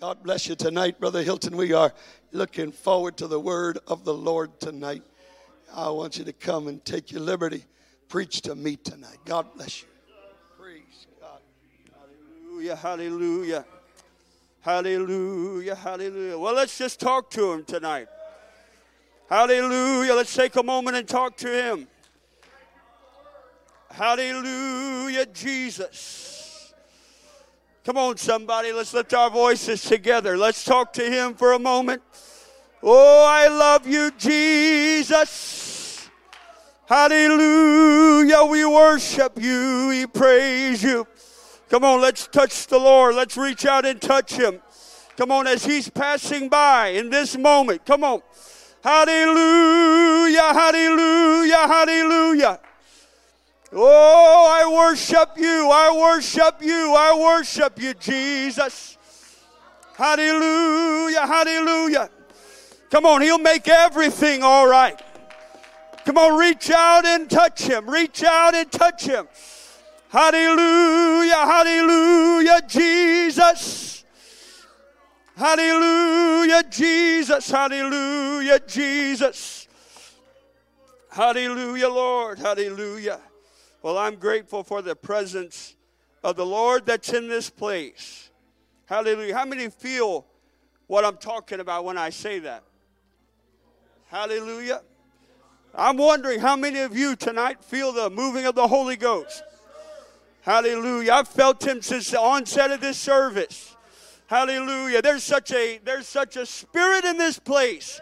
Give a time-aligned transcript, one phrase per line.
[0.00, 1.54] God bless you tonight, Brother Hilton.
[1.58, 1.92] We are
[2.32, 5.02] looking forward to the word of the Lord tonight.
[5.74, 7.66] I want you to come and take your liberty.
[8.08, 9.18] Preach to me tonight.
[9.26, 9.88] God bless you.
[10.58, 11.40] Praise God.
[11.92, 13.64] Hallelujah, hallelujah.
[14.62, 16.38] Hallelujah, hallelujah.
[16.38, 18.08] Well, let's just talk to him tonight.
[19.28, 20.14] Hallelujah.
[20.14, 21.86] Let's take a moment and talk to him.
[23.90, 26.39] Hallelujah, Jesus.
[27.84, 28.72] Come on, somebody.
[28.72, 30.36] Let's lift our voices together.
[30.36, 32.02] Let's talk to him for a moment.
[32.82, 36.08] Oh, I love you, Jesus.
[36.86, 38.44] Hallelujah.
[38.44, 39.86] We worship you.
[39.88, 41.06] We praise you.
[41.70, 43.14] Come on, let's touch the Lord.
[43.14, 44.60] Let's reach out and touch him.
[45.16, 47.86] Come on, as he's passing by in this moment.
[47.86, 48.20] Come on.
[48.82, 52.60] Hallelujah, hallelujah, hallelujah.
[53.72, 55.70] Oh, I worship you.
[55.70, 56.94] I worship you.
[56.96, 58.98] I worship you, Jesus.
[59.94, 62.10] Hallelujah, hallelujah.
[62.90, 65.00] Come on, he'll make everything all right.
[66.04, 67.88] Come on, reach out and touch him.
[67.88, 69.28] Reach out and touch him.
[70.08, 74.04] Hallelujah, hallelujah, Jesus.
[75.36, 77.50] Hallelujah, Jesus.
[77.50, 79.68] Hallelujah, Jesus.
[81.10, 82.38] Hallelujah, Lord.
[82.38, 83.20] Hallelujah.
[83.82, 85.76] Well, I'm grateful for the presence
[86.22, 88.30] of the Lord that's in this place.
[88.86, 89.34] Hallelujah.
[89.34, 90.26] How many feel
[90.86, 92.62] what I'm talking about when I say that?
[94.08, 94.82] Hallelujah.
[95.74, 99.42] I'm wondering how many of you tonight feel the moving of the Holy Ghost.
[100.42, 101.12] Hallelujah.
[101.12, 103.76] I've felt him since the onset of this service.
[104.26, 105.00] Hallelujah.
[105.00, 108.00] There's such a there's such a spirit in this place.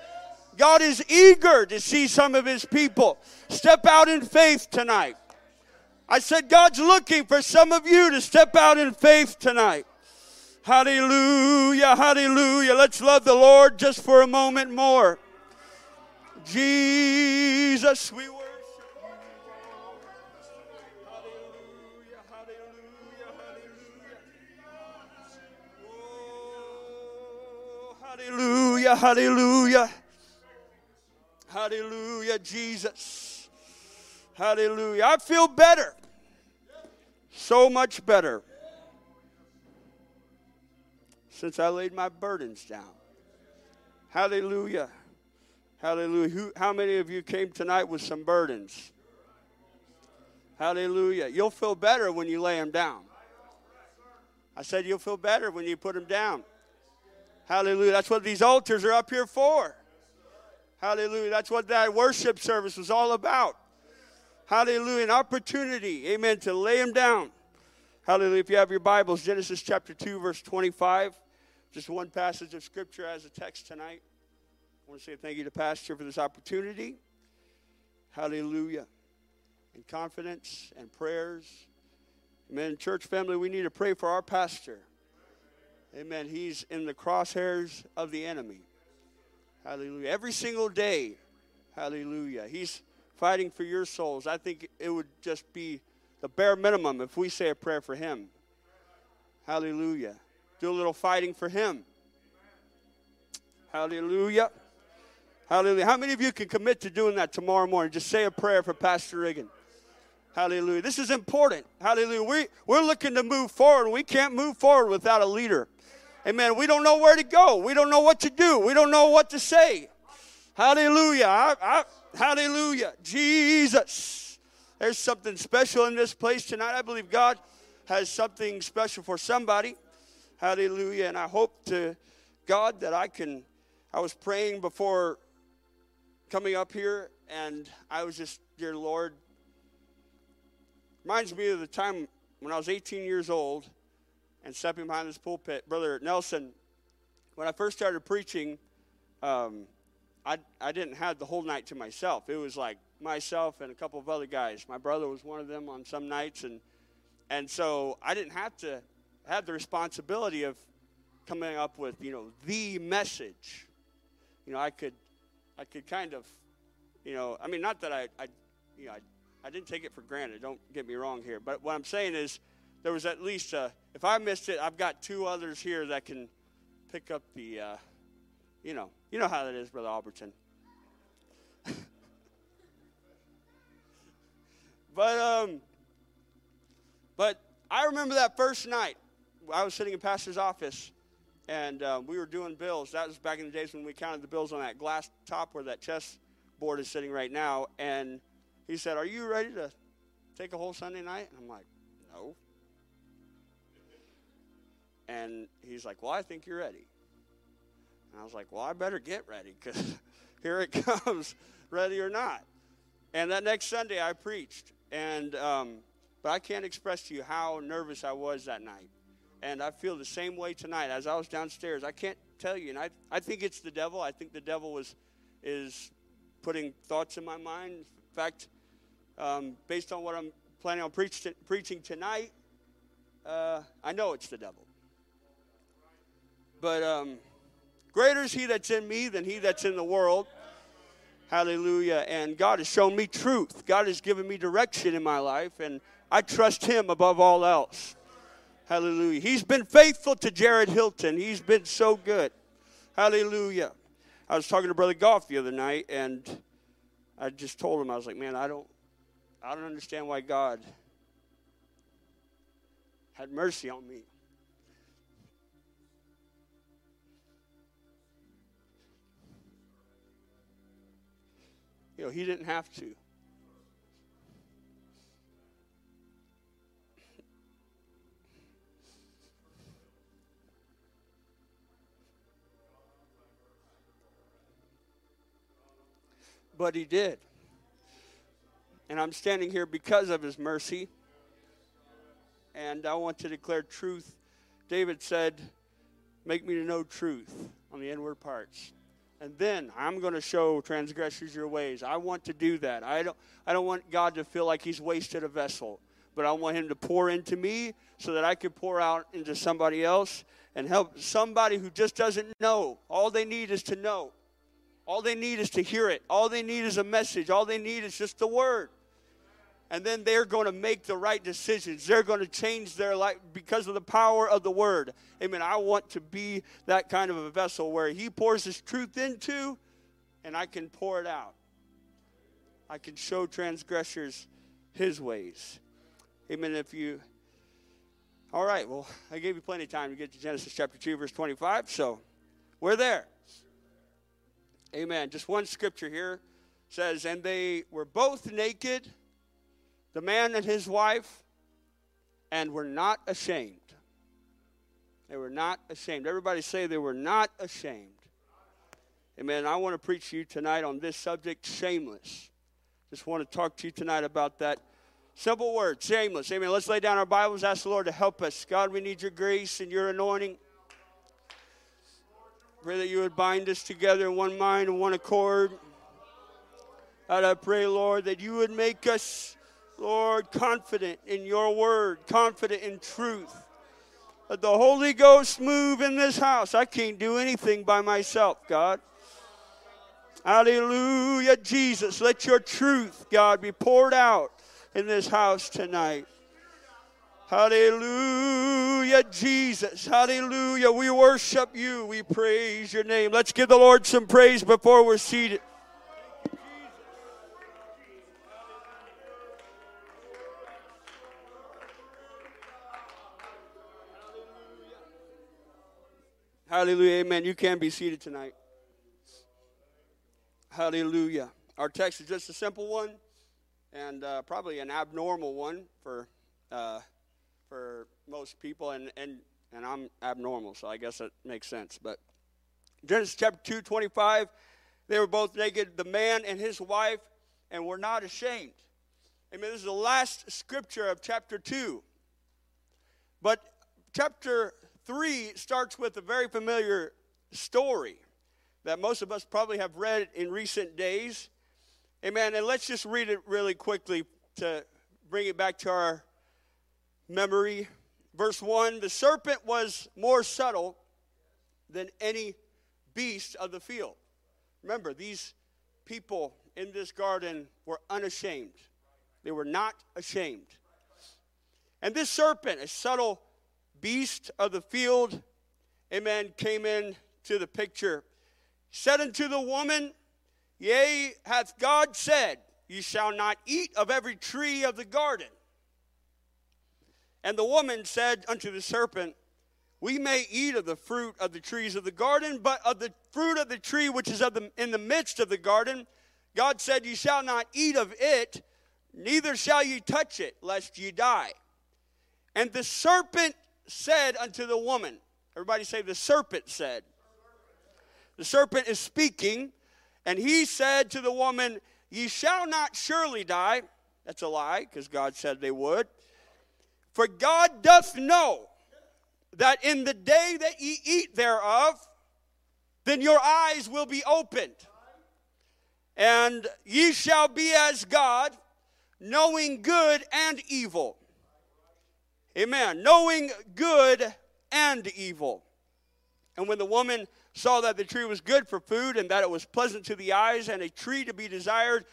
[0.56, 3.18] God is eager to see some of his people
[3.48, 5.16] step out in faith tonight.
[6.08, 9.86] I said God's looking for some of you to step out in faith tonight.
[10.62, 11.96] Hallelujah.
[11.96, 12.74] Hallelujah.
[12.74, 15.18] Let's love the Lord just for a moment more.
[16.44, 18.44] Jesus, we worship.
[21.04, 24.18] Hallelujah, hallelujah, hallelujah.
[25.86, 29.90] Oh, hallelujah, hallelujah.
[31.48, 33.37] Hallelujah, Jesus.
[34.38, 35.02] Hallelujah.
[35.04, 35.96] I feel better.
[37.32, 38.44] So much better.
[41.28, 42.92] Since I laid my burdens down.
[44.10, 44.90] Hallelujah.
[45.82, 46.28] Hallelujah.
[46.28, 48.92] Who, how many of you came tonight with some burdens?
[50.56, 51.26] Hallelujah.
[51.26, 53.00] You'll feel better when you lay them down.
[54.56, 56.44] I said you'll feel better when you put them down.
[57.46, 57.90] Hallelujah.
[57.90, 59.74] That's what these altars are up here for.
[60.80, 61.30] Hallelujah.
[61.30, 63.56] That's what that worship service was all about.
[64.48, 65.04] Hallelujah.
[65.04, 67.30] An opportunity, amen, to lay him down.
[68.06, 68.40] Hallelujah.
[68.40, 71.12] If you have your Bibles, Genesis chapter 2, verse 25.
[71.70, 74.00] Just one passage of scripture as a text tonight.
[74.00, 76.94] I want to say thank you to Pastor for this opportunity.
[78.12, 78.86] Hallelujah.
[79.74, 81.44] And confidence and prayers.
[82.50, 82.78] Amen.
[82.78, 84.78] Church family, we need to pray for our pastor.
[85.94, 86.26] Amen.
[86.26, 88.62] He's in the crosshairs of the enemy.
[89.62, 90.08] Hallelujah.
[90.08, 91.18] Every single day.
[91.76, 92.46] Hallelujah.
[92.48, 92.80] He's
[93.18, 94.26] fighting for your souls.
[94.26, 95.80] I think it would just be
[96.20, 98.28] the bare minimum if we say a prayer for him.
[99.46, 100.14] Hallelujah.
[100.60, 101.84] Do a little fighting for him.
[103.72, 104.50] Hallelujah.
[105.48, 105.84] Hallelujah.
[105.84, 107.92] How many of you can commit to doing that tomorrow morning?
[107.92, 109.48] Just say a prayer for Pastor Reagan.
[110.34, 110.82] Hallelujah.
[110.82, 111.66] This is important.
[111.80, 112.22] Hallelujah.
[112.22, 113.90] We, we're looking to move forward.
[113.90, 115.66] We can't move forward without a leader.
[116.26, 116.56] Amen.
[116.56, 117.56] We don't know where to go.
[117.56, 118.58] We don't know what to do.
[118.58, 119.88] We don't know what to say.
[120.54, 121.26] Hallelujah.
[121.26, 121.84] I, I,
[122.14, 122.94] hallelujah.
[123.02, 124.38] Jesus.
[124.78, 126.74] There's something special in this place tonight.
[126.74, 127.38] I believe God
[127.86, 129.74] has something special for somebody.
[130.36, 131.06] Hallelujah.
[131.06, 131.96] And I hope to
[132.46, 133.42] God that I can.
[133.92, 135.18] I was praying before
[136.30, 139.14] coming up here, and I was just, dear Lord,
[141.04, 142.06] reminds me of the time
[142.40, 143.68] when I was 18 years old
[144.44, 145.68] and stepping behind this pulpit.
[145.68, 146.50] Brother Nelson,
[147.34, 148.58] when I first started preaching,
[149.22, 149.64] um,
[150.28, 152.28] I, I didn't have the whole night to myself.
[152.28, 154.66] It was like myself and a couple of other guys.
[154.68, 156.60] My brother was one of them on some nights, and
[157.30, 158.82] and so I didn't have to
[159.26, 160.58] have the responsibility of
[161.26, 163.66] coming up with you know the message.
[164.44, 164.92] You know, I could
[165.58, 166.26] I could kind of,
[167.06, 168.26] you know, I mean, not that I, I
[168.76, 168.98] you know, I,
[169.44, 170.42] I didn't take it for granted.
[170.42, 171.40] Don't get me wrong here.
[171.40, 172.38] But what I'm saying is,
[172.82, 176.04] there was at least, uh, if I missed it, I've got two others here that
[176.04, 176.28] can
[176.92, 177.76] pick up the, uh,
[178.62, 180.32] you know, you know how that is, Brother Alberton.
[184.94, 185.60] but, um,
[187.16, 187.40] but
[187.70, 188.96] I remember that first night.
[189.52, 190.92] I was sitting in Pastor's office,
[191.48, 192.92] and uh, we were doing bills.
[192.92, 195.54] That was back in the days when we counted the bills on that glass top
[195.54, 196.18] where that chess
[196.60, 197.66] board is sitting right now.
[197.78, 198.20] And
[198.66, 199.72] he said, Are you ready to
[200.36, 201.28] take a whole Sunday night?
[201.30, 201.64] And I'm like,
[202.12, 202.34] No.
[205.08, 206.86] And he's like, Well, I think you're ready.
[208.18, 209.94] And I was like, Well, I better get ready because
[210.42, 210.72] here it
[211.04, 211.36] comes,
[211.70, 212.42] ready or not.
[213.14, 214.72] And that next Sunday I preached.
[214.90, 215.76] And, um,
[216.24, 218.90] but I can't express to you how nervous I was that night.
[219.40, 221.84] And I feel the same way tonight as I was downstairs.
[221.84, 222.70] I can't tell you.
[222.70, 224.00] And I, I think it's the devil.
[224.00, 224.96] I think the devil was,
[225.44, 225.92] is
[226.42, 227.72] putting thoughts in my mind.
[227.74, 227.84] In
[228.16, 228.48] fact,
[229.16, 232.32] um, based on what I'm planning on preach to, preaching tonight,
[233.24, 234.66] uh, I know it's the devil.
[236.60, 237.18] But um,
[237.92, 240.26] greater is he that's in me than he that's in the world.
[241.30, 242.04] Hallelujah.
[242.08, 243.66] And God has shown me truth.
[243.66, 245.80] God has given me direction in my life, and
[246.10, 247.96] I trust him above all else.
[248.66, 249.20] Hallelujah.
[249.20, 251.16] He's been faithful to Jared Hilton.
[251.16, 252.32] He's been so good.
[252.96, 253.72] Hallelujah.
[254.28, 256.22] I was talking to Brother Goff the other night, and
[257.18, 258.66] I just told him, I was like, man, I don't,
[259.42, 260.60] I don't understand why God
[263.14, 264.02] had mercy on me.
[271.98, 272.94] You know, he didn't have to.
[286.58, 287.18] but he did.
[288.90, 290.88] And I'm standing here because of his mercy.
[292.54, 294.16] And I want to declare truth.
[294.68, 295.40] David said,
[296.26, 298.72] Make me to know truth on the inward parts.
[299.20, 301.82] And then I'm going to show transgressors your ways.
[301.82, 302.84] I want to do that.
[302.84, 303.16] I don't,
[303.46, 305.80] I don't want God to feel like he's wasted a vessel,
[306.14, 309.34] but I want him to pour into me so that I can pour out into
[309.34, 310.24] somebody else
[310.54, 312.78] and help somebody who just doesn't know.
[312.88, 314.12] All they need is to know.
[314.86, 316.02] All they need is to hear it.
[316.08, 317.28] All they need is a message.
[317.28, 318.70] All they need is just the word.
[319.70, 321.86] And then they're going to make the right decisions.
[321.86, 324.94] They're going to change their life because of the power of the word.
[325.22, 325.42] Amen.
[325.42, 329.58] I want to be that kind of a vessel where he pours his truth into
[330.24, 331.34] and I can pour it out.
[332.70, 334.26] I can show transgressors
[334.72, 335.58] his ways.
[336.30, 336.54] Amen.
[336.54, 337.00] If you.
[338.32, 338.68] All right.
[338.68, 341.70] Well, I gave you plenty of time to get to Genesis chapter 2, verse 25.
[341.70, 342.00] So
[342.60, 343.06] we're there.
[344.74, 345.08] Amen.
[345.08, 346.20] Just one scripture here
[346.68, 348.86] says, And they were both naked,
[349.94, 351.22] the man and his wife,
[352.30, 353.54] and were not ashamed.
[355.08, 356.06] They were not ashamed.
[356.06, 357.92] Everybody say they were not ashamed.
[359.18, 359.46] Amen.
[359.46, 362.30] I want to preach to you tonight on this subject, shameless.
[362.90, 364.58] Just want to talk to you tonight about that
[365.14, 366.30] simple word, shameless.
[366.30, 366.50] Amen.
[366.50, 368.46] Let's lay down our Bibles, ask the Lord to help us.
[368.48, 370.36] God, we need your grace and your anointing.
[372.62, 375.52] Pray that you would bind us together in one mind and one accord.
[377.08, 379.37] God, I pray, Lord, that you would make us,
[379.78, 383.34] Lord, confident in your word, confident in truth.
[384.28, 386.54] Let the Holy Ghost move in this house.
[386.54, 388.80] I can't do anything by myself, God.
[390.24, 392.00] Hallelujah, Jesus.
[392.00, 394.32] Let your truth, God, be poured out
[394.74, 396.06] in this house tonight.
[397.28, 399.86] Hallelujah, Jesus.
[399.86, 400.72] Hallelujah.
[400.72, 401.86] We worship you.
[401.86, 403.12] We praise your name.
[403.12, 405.40] Let's give the Lord some praise before we're seated.
[416.48, 417.04] Hallelujah.
[417.04, 417.24] Amen.
[417.24, 418.34] You can be seated tonight.
[420.48, 421.30] Hallelujah.
[421.56, 422.92] Our text is just a simple one
[423.72, 426.08] and uh, probably an abnormal one for.
[426.50, 426.80] Uh,
[427.48, 429.18] for most people, and, and,
[429.52, 431.78] and I'm abnormal, so I guess that makes sense.
[431.82, 431.98] But
[432.84, 434.28] Genesis chapter 2, 25,
[434.86, 437.00] they were both naked, the man and his wife,
[437.50, 438.52] and were not ashamed.
[439.34, 439.50] Amen.
[439.50, 441.82] This is the last scripture of chapter 2.
[443.22, 443.40] But
[443.94, 444.52] chapter
[444.88, 446.92] 3 starts with a very familiar
[447.30, 447.96] story
[448.64, 451.28] that most of us probably have read in recent days.
[452.02, 452.34] Amen.
[452.34, 454.04] And let's just read it really quickly
[454.36, 454.64] to
[455.10, 456.04] bring it back to our
[457.06, 457.68] memory.
[458.16, 460.78] Verse 1 The serpent was more subtle
[461.68, 462.32] than any
[462.94, 463.94] beast of the field.
[464.62, 465.34] Remember, these
[465.84, 468.54] people in this garden were unashamed,
[469.22, 470.46] they were not ashamed.
[471.82, 473.20] And this serpent, a subtle
[473.80, 475.22] beast of the field,
[475.92, 478.04] amen, came in to the picture.
[478.70, 479.92] Said unto the woman,
[480.58, 485.28] Yea, hath God said, Ye shall not eat of every tree of the garden.
[487.24, 489.14] And the woman said unto the serpent,
[489.80, 492.92] we may eat of the fruit of the trees of the garden, but of the
[493.12, 495.86] fruit of the tree which is of the, in the midst of the garden,
[496.34, 498.44] God said, You shall not eat of it,
[498.92, 501.32] neither shall you touch it, lest ye die.
[502.34, 503.36] And the serpent
[503.68, 504.98] said unto the woman,
[505.36, 506.82] Everybody say, The serpent said.
[508.16, 509.52] The serpent is speaking,
[510.04, 511.60] and he said to the woman,
[511.90, 513.62] Ye shall not surely die.
[514.04, 515.86] That's a lie, because God said they would.
[516.92, 518.48] For God doth know
[519.36, 521.74] that in the day that ye eat thereof,
[522.84, 524.56] then your eyes will be opened,
[525.96, 528.36] and ye shall be as God,
[528.98, 530.96] knowing good and evil.
[532.36, 532.82] Amen.
[532.82, 534.14] Knowing good
[534.52, 535.44] and evil.
[536.36, 539.30] And when the woman saw that the tree was good for food, and that it
[539.30, 541.84] was pleasant to the eyes, and a tree to be desired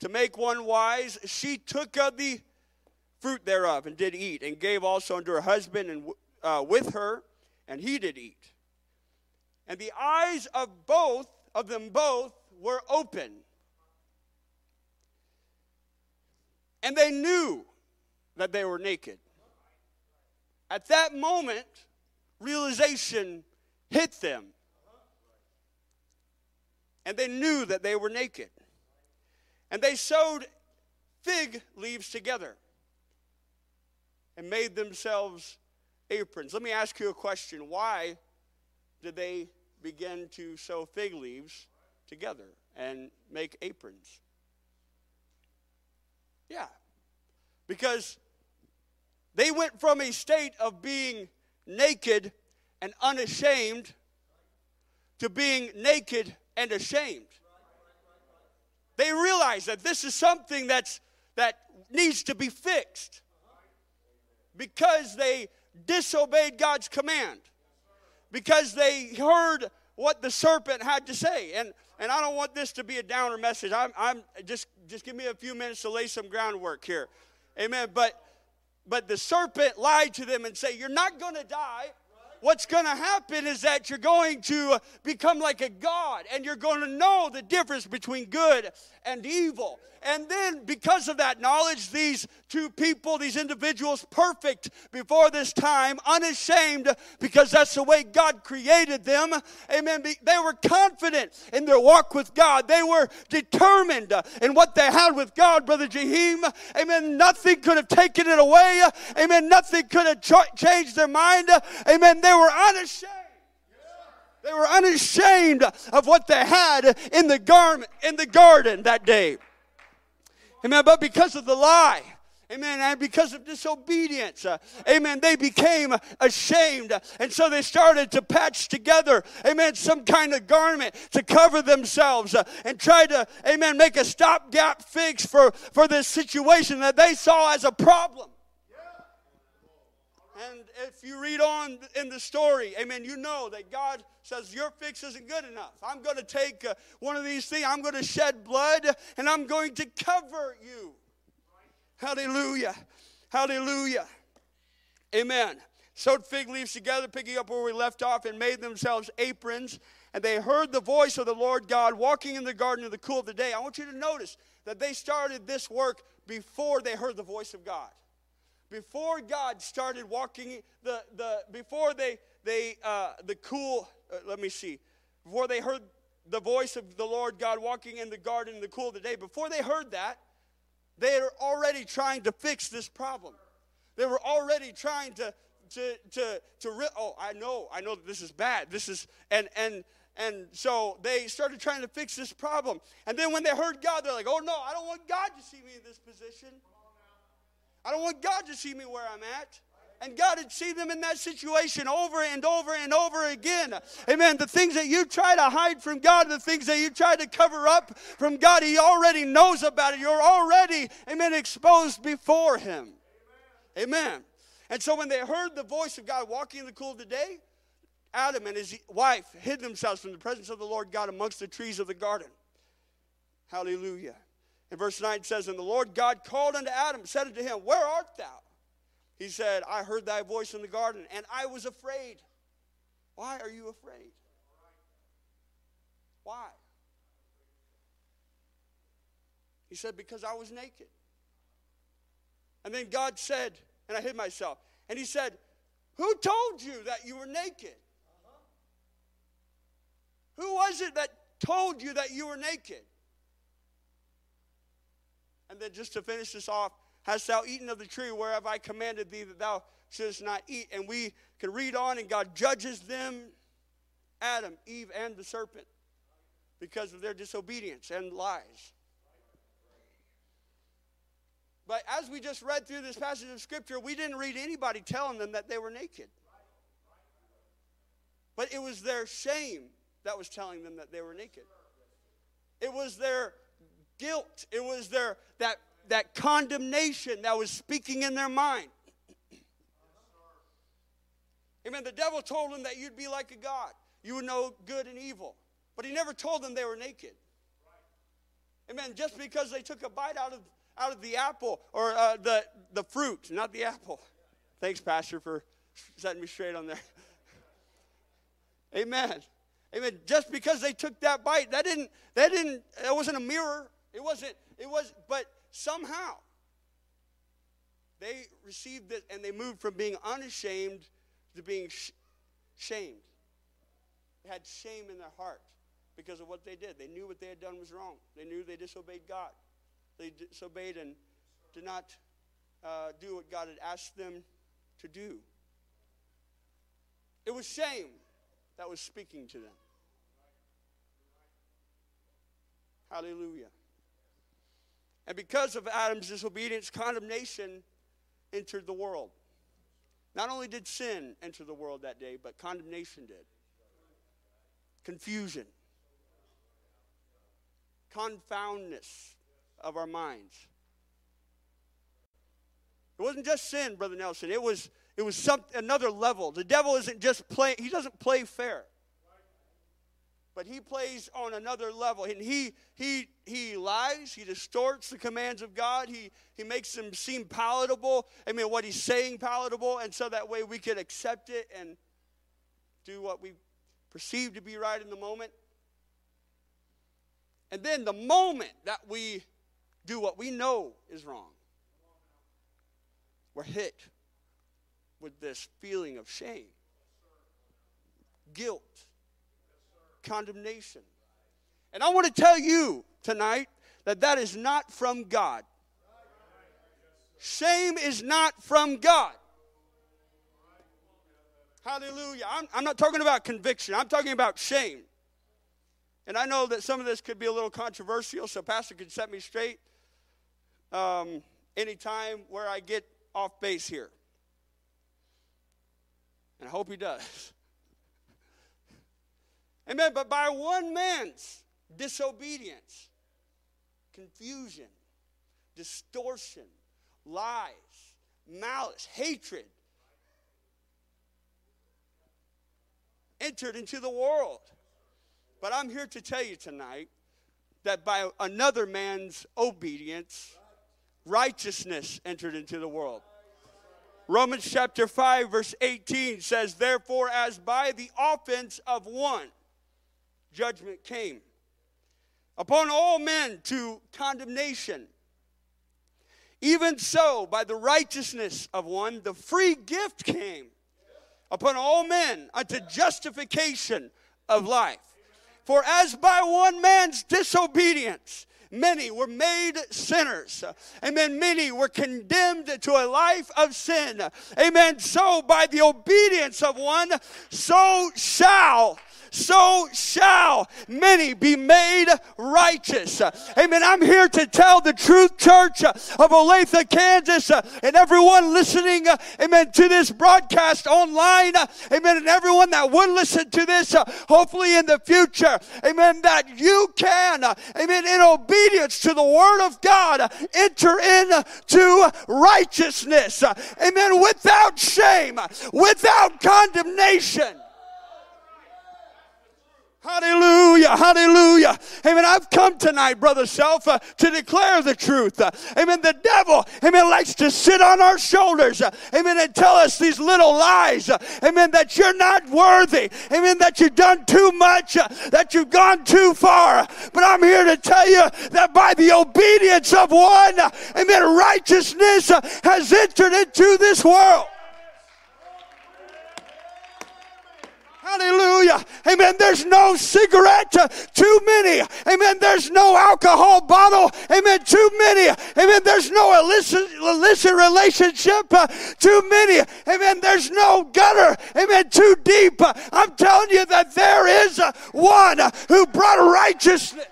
[0.00, 2.40] to make one wise, she took of the
[3.20, 6.04] fruit thereof and did eat, and gave also unto her husband and
[6.42, 7.22] uh, with her,
[7.68, 8.52] and he did eat.
[9.68, 13.30] And the eyes of both of them both were open.
[16.82, 17.64] And they knew
[18.36, 19.18] that they were naked.
[20.72, 21.66] At that moment,
[22.40, 23.44] realization
[23.90, 24.46] hit them.
[27.04, 28.48] And they knew that they were naked.
[29.70, 30.46] And they sewed
[31.20, 32.56] fig leaves together
[34.38, 35.58] and made themselves
[36.08, 36.54] aprons.
[36.54, 37.68] Let me ask you a question.
[37.68, 38.16] Why
[39.02, 39.50] did they
[39.82, 41.66] begin to sew fig leaves
[42.08, 44.20] together and make aprons?
[46.48, 46.68] Yeah.
[47.68, 48.16] Because
[49.34, 51.28] they went from a state of being
[51.66, 52.32] naked
[52.80, 53.94] and unashamed
[55.18, 57.26] to being naked and ashamed.
[58.96, 61.00] They realized that this is something that's
[61.36, 61.56] that
[61.90, 63.22] needs to be fixed
[64.56, 65.48] because they
[65.86, 67.40] disobeyed God's command
[68.30, 71.52] because they heard what the serpent had to say.
[71.52, 73.72] And, and I don't want this to be a downer message.
[73.72, 77.08] I'm, I'm just, just give me a few minutes to lay some groundwork here.
[77.60, 77.88] Amen.
[77.92, 78.18] But,
[78.86, 81.92] but the serpent lied to them and said, you're not going to die
[82.42, 86.56] what's going to happen is that you're going to become like a God and you're
[86.56, 88.70] going to know the difference between good
[89.04, 89.80] and evil.
[90.04, 95.98] And then, because of that knowledge, these two people, these individuals, perfect before this time,
[96.04, 99.32] unashamed, because that's the way God created them.
[99.72, 100.02] Amen.
[100.02, 102.66] They were confident in their walk with God.
[102.66, 106.52] They were determined in what they had with God, Brother Jaheim.
[106.76, 107.16] Amen.
[107.16, 108.82] Nothing could have taken it away.
[109.16, 109.48] Amen.
[109.48, 110.20] Nothing could have
[110.56, 111.48] changed their mind.
[111.88, 112.20] Amen.
[112.20, 113.10] They were unashamed.
[114.42, 115.62] They were unashamed
[115.92, 119.38] of what they had in the garment in the garden that day.
[120.64, 120.82] Amen.
[120.84, 122.02] But because of the lie,
[122.52, 122.80] Amen.
[122.80, 126.92] And because of disobedience, uh, amen, they became ashamed.
[127.18, 132.34] And so they started to patch together, amen, some kind of garment to cover themselves
[132.34, 137.14] uh, and try to, amen, make a stopgap fix for, for this situation that they
[137.14, 138.28] saw as a problem.
[140.50, 144.70] And if you read on in the story, amen, you know that God says, Your
[144.70, 145.74] fix isn't good enough.
[145.82, 148.86] I'm going to take uh, one of these things, I'm going to shed blood,
[149.16, 150.92] and I'm going to cover you.
[151.96, 152.74] Hallelujah.
[153.28, 154.06] Hallelujah.
[155.14, 155.56] Amen.
[155.94, 159.78] Sewed fig leaves together, picking up where we left off, and made themselves aprons.
[160.14, 162.98] And they heard the voice of the Lord God walking in the garden in the
[162.98, 163.52] cool of the day.
[163.52, 167.52] I want you to notice that they started this work before they heard the voice
[167.52, 167.90] of God
[168.72, 174.48] before God started walking, the, the, before they, they uh, the cool, uh, let me
[174.48, 174.80] see,
[175.24, 175.82] before they heard
[176.28, 179.00] the voice of the Lord God walking in the garden in the cool of the
[179.00, 180.18] day, before they heard that,
[180.98, 183.34] they were already trying to fix this problem.
[183.96, 185.34] They were already trying to,
[185.74, 188.70] to, to, to, re- oh, I know, I know that this is bad.
[188.70, 189.84] This is, and, and,
[190.16, 192.80] and so they started trying to fix this problem.
[193.06, 195.42] And then when they heard God, they're like, oh no, I don't want God to
[195.42, 196.48] see me in this position.
[197.92, 199.60] I don't want God to see me where I'm at.
[200.00, 203.74] And God had seen them in that situation over and over and over again.
[204.08, 204.38] Amen.
[204.38, 207.26] The things that you try to hide from God, the things that you try to
[207.26, 210.00] cover up from God, He already knows about it.
[210.00, 212.94] You're already, amen, exposed before Him.
[213.78, 214.22] Amen.
[214.70, 217.04] And so when they heard the voice of God walking in the cool of the
[217.04, 217.40] day,
[218.14, 221.46] Adam and his wife hid themselves from the presence of the Lord God amongst the
[221.46, 222.28] trees of the garden.
[223.48, 224.16] Hallelujah.
[224.72, 227.86] And verse 9 says, And the Lord God called unto Adam, said unto him, Where
[227.86, 228.40] art thou?
[229.18, 232.16] He said, I heard thy voice in the garden, and I was afraid.
[233.14, 234.12] Why are you afraid?
[236.24, 236.46] Why?
[239.68, 240.86] He said, Because I was naked.
[242.64, 243.52] And then God said,
[243.90, 244.56] and I hid myself.
[244.88, 245.36] And he said,
[245.98, 247.76] Who told you that you were naked?
[250.38, 251.10] Who was it that
[251.44, 252.84] told you that you were naked?
[255.52, 258.56] And then just to finish this off, hast thou eaten of the tree whereof I
[258.56, 260.68] commanded thee that thou shouldst not eat?
[260.72, 263.16] And we can read on, and God judges them,
[264.22, 265.66] Adam, Eve, and the serpent,
[266.58, 268.72] because of their disobedience and lies.
[271.66, 275.18] But as we just read through this passage of Scripture, we didn't read anybody telling
[275.18, 276.08] them that they were naked.
[278.36, 279.64] But it was their shame
[280.04, 281.44] that was telling them that they were naked.
[282.62, 283.34] It was their
[284.02, 284.46] guilt.
[284.50, 285.56] It was their that
[285.88, 288.68] that condemnation that was speaking in their mind.
[291.66, 291.84] Amen.
[291.84, 293.70] The devil told them that you'd be like a God.
[294.02, 295.36] You would know good and evil.
[295.76, 297.12] But he never told them they were naked.
[298.70, 298.92] Amen.
[298.94, 300.40] Just because they took a bite out of
[300.78, 304.00] out of the apple or uh, the the fruit, not the apple.
[304.60, 305.44] Thanks, Pastor, for
[305.96, 306.80] setting me straight on there.
[308.76, 309.22] Amen.
[309.74, 309.98] Amen.
[310.06, 313.70] Just because they took that bite, that didn't, that didn't, it wasn't a mirror.
[313.92, 316.16] It wasn't, it was, but somehow
[318.00, 320.80] they received it and they moved from being unashamed
[321.36, 321.90] to being sh-
[322.56, 322.96] shamed.
[324.24, 325.40] They had shame in their heart
[325.96, 326.78] because of what they did.
[326.78, 327.96] They knew what they had done was wrong.
[328.16, 329.30] They knew they disobeyed God.
[329.98, 330.94] They disobeyed and
[331.54, 331.94] did not
[332.64, 334.24] uh, do what God had asked them
[334.80, 335.18] to do.
[337.26, 337.86] It was shame
[338.56, 339.52] that was speaking to them.
[342.90, 343.46] Hallelujah.
[345.06, 347.62] And because of Adam's disobedience, condemnation
[348.32, 349.10] entered the world.
[350.14, 353.24] Not only did sin enter the world that day, but condemnation did.
[354.84, 355.46] Confusion,
[357.90, 359.14] confoundness
[359.60, 360.48] of our minds.
[362.98, 364.30] It wasn't just sin, Brother Nelson.
[364.30, 366.32] It was it was some another level.
[366.32, 367.54] The devil isn't just play.
[367.58, 368.64] He doesn't play fair
[370.34, 372.04] but he plays on another level.
[372.04, 374.12] And he he he lies.
[374.14, 375.88] He distorts the commands of god.
[375.88, 378.06] He he makes them seem palatable.
[378.26, 379.78] I mean what he's saying palatable.
[379.78, 381.76] And so that way we can accept it and
[382.84, 383.32] do what we
[383.90, 385.30] perceive to be right in the moment.
[387.50, 389.24] And then the moment that we
[389.84, 391.30] do what we know is wrong
[393.34, 393.74] we're hit
[395.00, 396.46] with this feeling of shame
[398.34, 398.86] guilt
[400.02, 400.82] condemnation.
[401.72, 403.48] And I want to tell you tonight
[403.84, 405.44] that that is not from God.
[407.18, 409.12] Shame is not from God.
[411.64, 412.24] Hallelujah.
[412.28, 414.80] I'm, I'm, not talking about conviction, I'm talking about shame.
[416.06, 418.90] And I know that some of this could be a little controversial, so Pastor can
[418.90, 419.60] set me straight
[420.72, 421.22] um,
[421.56, 422.84] anytime where I get
[423.14, 423.90] off base here.
[426.40, 427.32] And I hope he does.
[429.70, 429.92] Amen.
[429.94, 431.42] But by one man's
[431.76, 432.88] disobedience,
[433.94, 434.66] confusion,
[435.56, 436.46] distortion,
[437.04, 437.50] lies,
[438.28, 439.44] malice, hatred
[443.20, 444.40] entered into the world.
[445.40, 446.88] But I'm here to tell you tonight
[447.64, 450.36] that by another man's obedience,
[451.06, 453.02] righteousness entered into the world.
[454.08, 459.28] Romans chapter 5, verse 18 says, Therefore, as by the offense of one,
[460.32, 461.20] judgment came
[462.38, 464.86] upon all men to condemnation.
[466.40, 470.46] Even so, by the righteousness of one, the free gift came
[471.30, 473.90] upon all men unto justification
[474.28, 474.78] of life.
[475.44, 480.44] For as by one man's disobedience, many were made sinners.
[480.84, 481.18] Amen.
[481.18, 484.02] Many were condemned to a life of sin.
[484.38, 484.78] Amen.
[484.78, 486.90] So by the obedience of one,
[487.30, 488.78] so shall
[489.12, 493.00] so shall many be made righteous.
[493.38, 493.62] Amen.
[493.62, 495.76] I'm here to tell the truth, church of
[496.10, 498.86] Olathe, Kansas, and everyone listening,
[499.20, 501.34] amen, to this broadcast online,
[501.70, 503.74] amen, and everyone that would listen to this,
[504.08, 507.22] hopefully in the future, amen, that you can,
[507.56, 513.22] amen, in obedience to the word of God, enter into righteousness,
[513.62, 515.20] amen, without shame,
[515.52, 517.41] without condemnation.
[519.84, 521.58] Hallelujah, hallelujah.
[521.84, 522.04] Amen.
[522.04, 525.20] I've come tonight, Brother Self, uh, to declare the truth.
[525.20, 525.80] Uh, amen.
[525.82, 529.98] The devil, amen, likes to sit on our shoulders, uh, amen, and tell us these
[529.98, 534.86] little lies, uh, amen, that you're not worthy, amen, that you've done too much, uh,
[535.10, 536.68] that you've gone too far.
[536.92, 542.08] But I'm here to tell you that by the obedience of one, uh, amen, righteousness
[542.44, 544.26] has entered into this world.
[547.82, 548.64] Hallelujah.
[548.86, 549.16] Amen.
[549.18, 550.52] There's no cigarette
[550.94, 551.66] too many.
[551.88, 552.16] Amen.
[552.20, 553.90] There's no alcohol bottle.
[554.08, 554.44] Amen.
[554.44, 555.08] Too many.
[555.36, 555.62] Amen.
[555.64, 558.46] There's no illicit, illicit relationship uh,
[558.78, 559.44] too many.
[559.68, 559.98] Amen.
[560.00, 561.20] There's no gutter.
[561.36, 561.70] Amen.
[561.70, 562.40] Too deep.
[562.72, 565.18] I'm telling you that there is uh, one
[565.48, 566.86] who brought righteousness.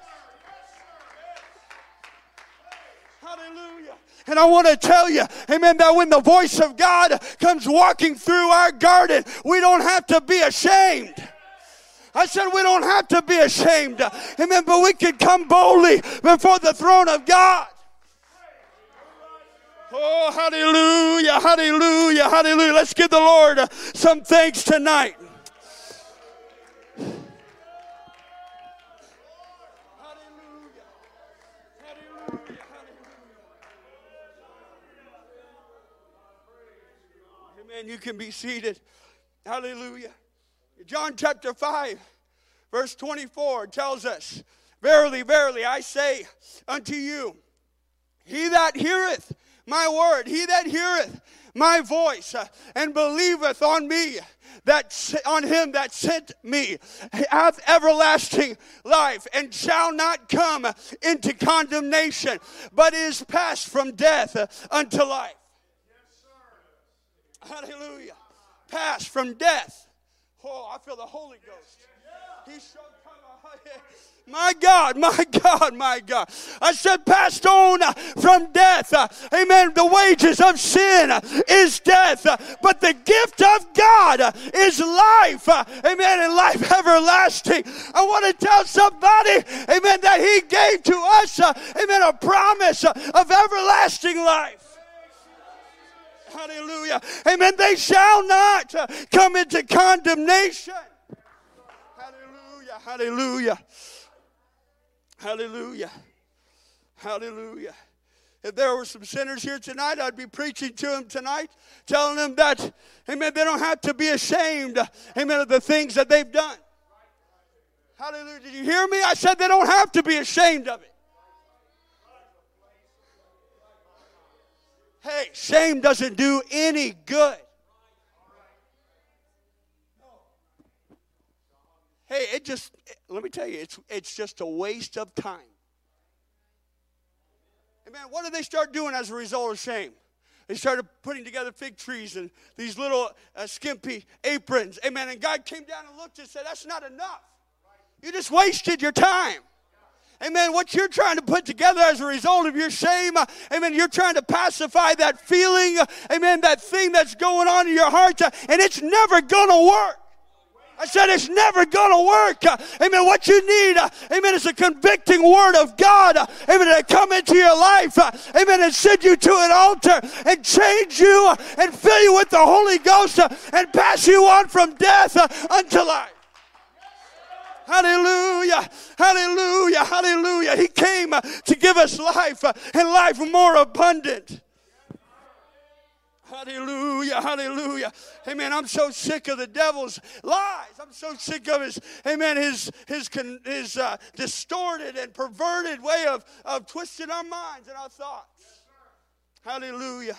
[3.23, 3.95] Hallelujah.
[4.31, 8.15] And I want to tell you, amen, that when the voice of God comes walking
[8.15, 11.15] through our garden, we don't have to be ashamed.
[12.15, 14.01] I said we don't have to be ashamed.
[14.39, 14.63] Amen.
[14.65, 17.67] But we can come boldly before the throne of God.
[19.93, 22.73] Oh, hallelujah, hallelujah, hallelujah.
[22.73, 25.17] Let's give the Lord some thanks tonight.
[37.81, 37.91] Amen.
[37.91, 38.81] You can be seated.
[39.47, 40.11] Hallelujah.
[40.87, 41.99] John chapter 5,
[42.71, 44.43] verse 24 tells us,
[44.83, 46.27] Verily, verily, I say
[46.69, 47.37] unto you,
[48.25, 49.35] he that heareth
[49.67, 51.21] my word, he that heareth
[51.55, 54.19] my voice uh, and believeth on me,
[54.65, 56.79] that on him that sent me
[57.31, 60.67] hath everlasting life and shall not come
[61.03, 62.39] into condemnation,
[62.73, 65.35] but is passed from death unto life.
[67.49, 68.15] Hallelujah.
[68.69, 69.89] Passed from death.
[70.45, 71.79] Oh, I feel the Holy Ghost.
[72.47, 73.21] He shall come.
[74.31, 76.29] My God, my God, my God.
[76.63, 77.81] I said, passed on
[78.21, 78.93] from death.
[79.33, 79.73] Amen.
[79.75, 81.11] The wages of sin
[81.49, 82.23] is death,
[82.63, 84.21] but the gift of God
[84.55, 85.49] is life.
[85.85, 86.21] Amen.
[86.21, 87.65] And life everlasting.
[87.93, 91.41] I want to tell somebody, amen, that He gave to us,
[91.77, 94.70] amen, a promise of everlasting life.
[96.33, 97.01] Hallelujah.
[97.27, 97.53] Amen.
[97.57, 100.75] They shall not uh, come into condemnation.
[101.99, 102.79] Hallelujah.
[102.85, 103.59] Hallelujah.
[105.19, 105.91] Hallelujah.
[106.97, 107.75] Hallelujah.
[108.43, 111.51] If there were some sinners here tonight, I'd be preaching to them tonight,
[111.87, 112.73] telling them that,
[113.09, 114.79] amen, they don't have to be ashamed,
[115.17, 116.57] amen, of the things that they've done.
[117.99, 118.41] Hallelujah.
[118.41, 119.03] Did you hear me?
[119.03, 120.91] I said they don't have to be ashamed of it.
[125.01, 127.39] Hey, shame doesn't do any good.
[132.07, 132.75] Hey, it just,
[133.09, 135.39] let me tell you, it's, it's just a waste of time.
[137.87, 138.03] Amen.
[138.11, 139.93] What did they start doing as a result of shame?
[140.49, 144.81] They started putting together fig trees and these little uh, skimpy aprons.
[144.85, 145.09] Amen.
[145.09, 147.23] And God came down and looked and said, That's not enough.
[148.03, 149.41] You just wasted your time.
[150.23, 150.53] Amen.
[150.53, 153.89] What you're trying to put together as a result of your shame, uh, amen, you're
[153.89, 158.21] trying to pacify that feeling, uh, amen, that thing that's going on in your heart,
[158.21, 159.97] uh, and it's never going to work.
[160.79, 162.45] I said it's never going to work.
[162.47, 163.05] Uh, amen.
[163.05, 166.17] What you need, uh, amen, is a convicting word of God.
[166.17, 166.75] Uh, amen.
[166.75, 167.99] To come into your life.
[168.35, 168.63] Amen.
[168.63, 172.79] And send you to an altar and change you and fill you with the Holy
[172.79, 173.19] Ghost
[173.53, 175.19] and pass you on from death
[175.51, 176.20] unto life.
[177.71, 178.69] Hallelujah.
[178.99, 179.85] Hallelujah.
[179.85, 180.57] Hallelujah.
[180.57, 184.41] He came uh, to give us life uh, and life more abundant.
[186.25, 187.93] Hallelujah, hallelujah.
[188.27, 188.53] Amen.
[188.53, 190.79] I'm so sick of the devil's lies.
[190.81, 193.09] I'm so sick of his, amen, his his
[193.45, 198.63] his uh, distorted and perverted way of, of twisting our minds and our thoughts.
[199.45, 200.17] Hallelujah.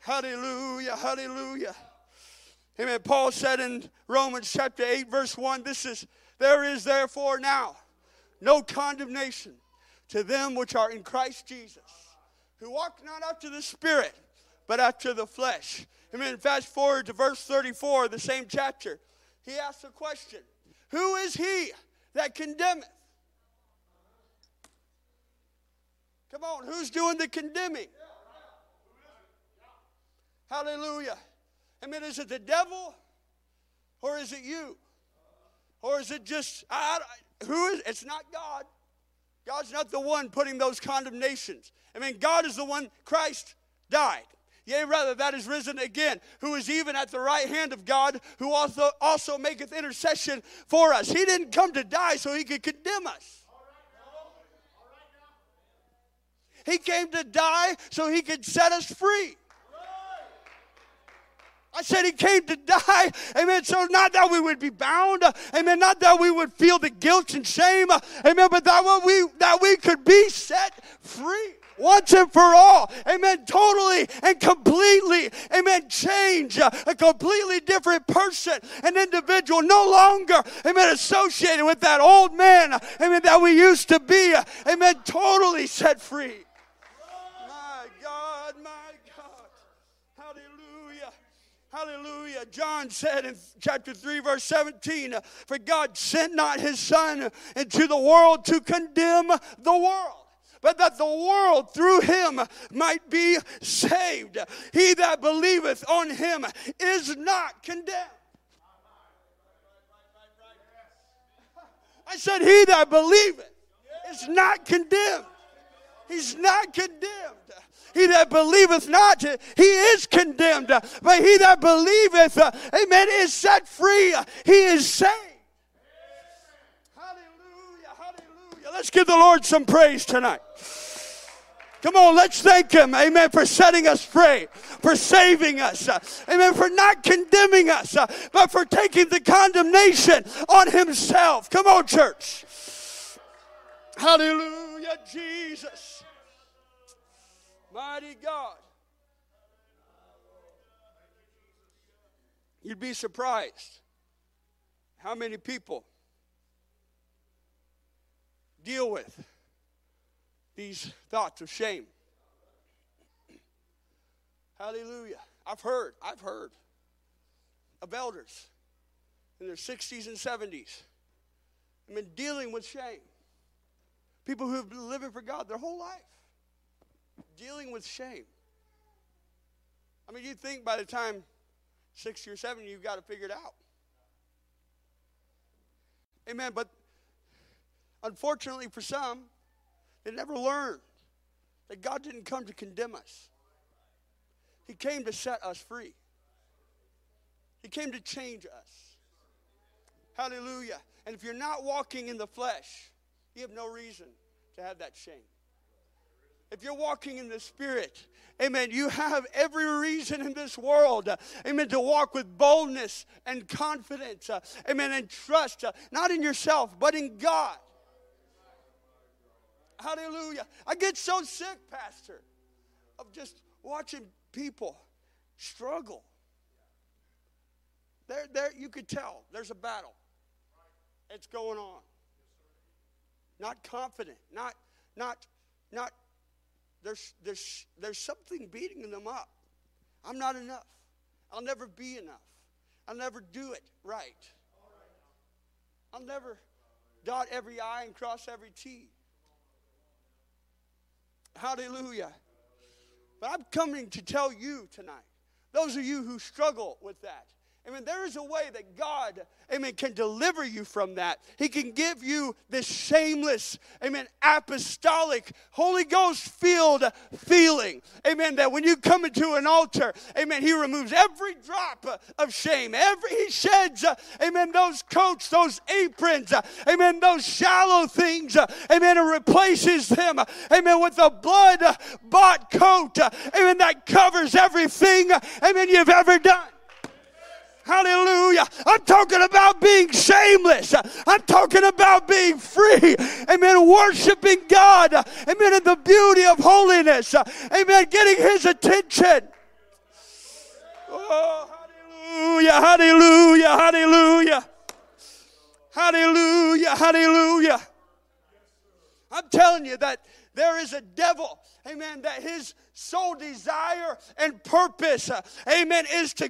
[0.00, 0.96] Hallelujah.
[0.96, 1.74] Hallelujah.
[2.80, 2.98] Amen.
[3.04, 6.06] Paul said in Romans chapter 8, verse 1, this is
[6.44, 7.74] there is therefore now
[8.42, 9.54] no condemnation
[10.08, 11.78] to them which are in Christ Jesus,
[12.60, 14.14] who walk not after the Spirit,
[14.66, 15.86] but after the flesh.
[16.12, 19.00] And then fast forward to verse 34 of the same chapter.
[19.46, 20.40] He asks a question
[20.90, 21.70] Who is he
[22.12, 22.84] that condemneth?
[26.30, 27.88] Come on, who's doing the condemning?
[30.50, 31.16] Hallelujah.
[31.82, 32.94] I mean, is it the devil
[34.02, 34.76] or is it you?
[35.84, 36.98] Or is it just, I,
[37.44, 38.64] who is, it's not God.
[39.46, 41.72] God's not the one putting those condemnations.
[41.94, 43.54] I mean, God is the one, Christ
[43.90, 44.22] died.
[44.64, 48.18] Yea, rather, that is risen again, who is even at the right hand of God,
[48.38, 51.08] who also, also maketh intercession for us.
[51.08, 53.44] He didn't come to die so he could condemn us.
[56.64, 59.36] He came to die so he could set us free.
[61.76, 63.10] I said he came to die.
[63.36, 63.64] Amen.
[63.64, 65.24] So not that we would be bound.
[65.54, 65.78] Amen.
[65.78, 67.88] Not that we would feel the guilt and shame.
[68.24, 68.48] Amen.
[68.50, 71.54] But that we that we could be set free.
[71.78, 72.90] once and for all.
[73.06, 73.44] Amen.
[73.46, 75.30] Totally and completely.
[75.56, 75.88] Amen.
[75.88, 82.78] Change a completely different person, an individual, no longer, amen, associated with that old man,
[83.00, 84.34] amen, that we used to be.
[84.66, 84.96] Amen.
[85.04, 86.44] Totally set free.
[91.74, 92.44] Hallelujah.
[92.52, 95.16] John said in chapter 3, verse 17,
[95.48, 100.20] For God sent not his Son into the world to condemn the world
[100.62, 102.40] but that the world through him
[102.72, 104.38] might be saved.
[104.72, 106.46] He that believeth on him
[106.80, 108.08] is not condemned.
[112.06, 113.50] I said, He that believeth
[114.10, 115.26] is not condemned.
[116.08, 117.52] He's not condemned.
[117.94, 119.22] He that believeth not,
[119.56, 120.66] he is condemned.
[120.66, 124.14] But he that believeth, amen, is set free.
[124.44, 125.10] He is saved.
[126.96, 128.70] Hallelujah, hallelujah.
[128.72, 130.40] Let's give the Lord some praise tonight.
[131.82, 135.86] Come on, let's thank Him, amen, for setting us free, for saving us,
[136.30, 137.94] amen, for not condemning us,
[138.32, 141.50] but for taking the condemnation on Himself.
[141.50, 142.46] Come on, church.
[143.98, 146.03] Hallelujah, Jesus.
[147.74, 148.56] Mighty God.
[152.62, 153.80] You'd be surprised
[154.98, 155.84] how many people
[158.64, 159.26] deal with
[160.54, 161.84] these thoughts of shame.
[164.58, 165.16] Hallelujah.
[165.46, 166.52] I've heard, I've heard
[167.82, 168.46] of elders
[169.40, 170.82] in their 60s and 70s.
[171.90, 173.00] I mean, dealing with shame.
[174.24, 176.00] People who have been living for God their whole life,
[177.36, 178.24] dealing with shame.
[180.08, 181.24] I mean, you think by the time
[181.94, 183.54] 60 or 70, you've got to figure it out.
[186.28, 186.52] Amen.
[186.54, 186.68] But
[188.02, 189.20] unfortunately for some,
[190.04, 190.80] they never learned
[191.68, 193.28] that God didn't come to condemn us,
[194.66, 195.94] He came to set us free.
[197.62, 198.96] He came to change us.
[200.18, 200.80] Hallelujah.
[201.06, 202.90] And if you're not walking in the flesh,
[203.34, 204.06] you have no reason
[204.56, 205.14] to have that shame.
[206.54, 208.06] If you're walking in the Spirit,
[208.40, 213.48] amen, you have every reason in this world, uh, amen, to walk with boldness and
[213.48, 214.38] confidence, uh,
[214.70, 217.56] amen, and trust, uh, not in yourself, but in God.
[219.80, 220.46] Hallelujah.
[220.64, 222.22] I get so sick, Pastor,
[223.00, 224.78] of just watching people
[225.36, 226.04] struggle.
[228.06, 229.94] There, there, you could tell there's a battle.
[231.10, 231.80] It's going on.
[233.40, 234.54] Not confident, not,
[234.96, 235.26] not,
[235.72, 235.90] not,
[236.84, 239.28] there's, there's, there's something beating them up.
[240.04, 240.66] I'm not enough.
[241.32, 242.20] I'll never be enough.
[242.86, 244.12] I'll never do it right.
[245.92, 246.38] I'll never
[247.04, 248.88] dot every I and cross every T.
[251.36, 252.12] Hallelujah.
[253.20, 254.94] But I'm coming to tell you tonight,
[255.52, 257.26] those of you who struggle with that,
[257.66, 257.82] Amen.
[257.86, 261.20] There is a way that God, amen, can deliver you from that.
[261.38, 266.84] He can give you this shameless, amen, apostolic, Holy Ghost filled
[267.16, 267.80] feeling.
[268.06, 268.36] Amen.
[268.36, 271.86] That when you come into an altar, amen, He removes every drop
[272.18, 272.74] of shame.
[272.74, 273.82] Every He sheds,
[274.22, 276.34] amen, those coats, those aprons,
[276.68, 278.36] amen, those shallow things,
[278.70, 280.18] amen, and replaces them,
[280.52, 281.62] amen, with a blood
[282.02, 282.98] bought coat,
[283.34, 285.10] amen, that covers everything,
[285.42, 286.48] amen, you've ever done.
[287.64, 288.46] Hallelujah.
[288.66, 290.74] I'm talking about being shameless.
[291.06, 292.94] I'm talking about being free.
[293.28, 293.66] Amen.
[293.66, 294.92] Worshiping God.
[294.94, 295.54] Amen.
[295.54, 297.14] In the beauty of holiness.
[297.14, 297.86] Amen.
[297.90, 299.28] Getting His attention.
[300.90, 301.50] Oh,
[302.12, 302.52] hallelujah.
[302.52, 303.58] Hallelujah.
[303.60, 304.48] Hallelujah.
[305.74, 306.76] Hallelujah.
[306.76, 307.60] Hallelujah.
[309.10, 310.00] I'm telling you that
[310.34, 311.38] there is a devil.
[311.66, 312.02] Amen.
[312.02, 316.24] That his sole desire and purpose, uh, amen, is to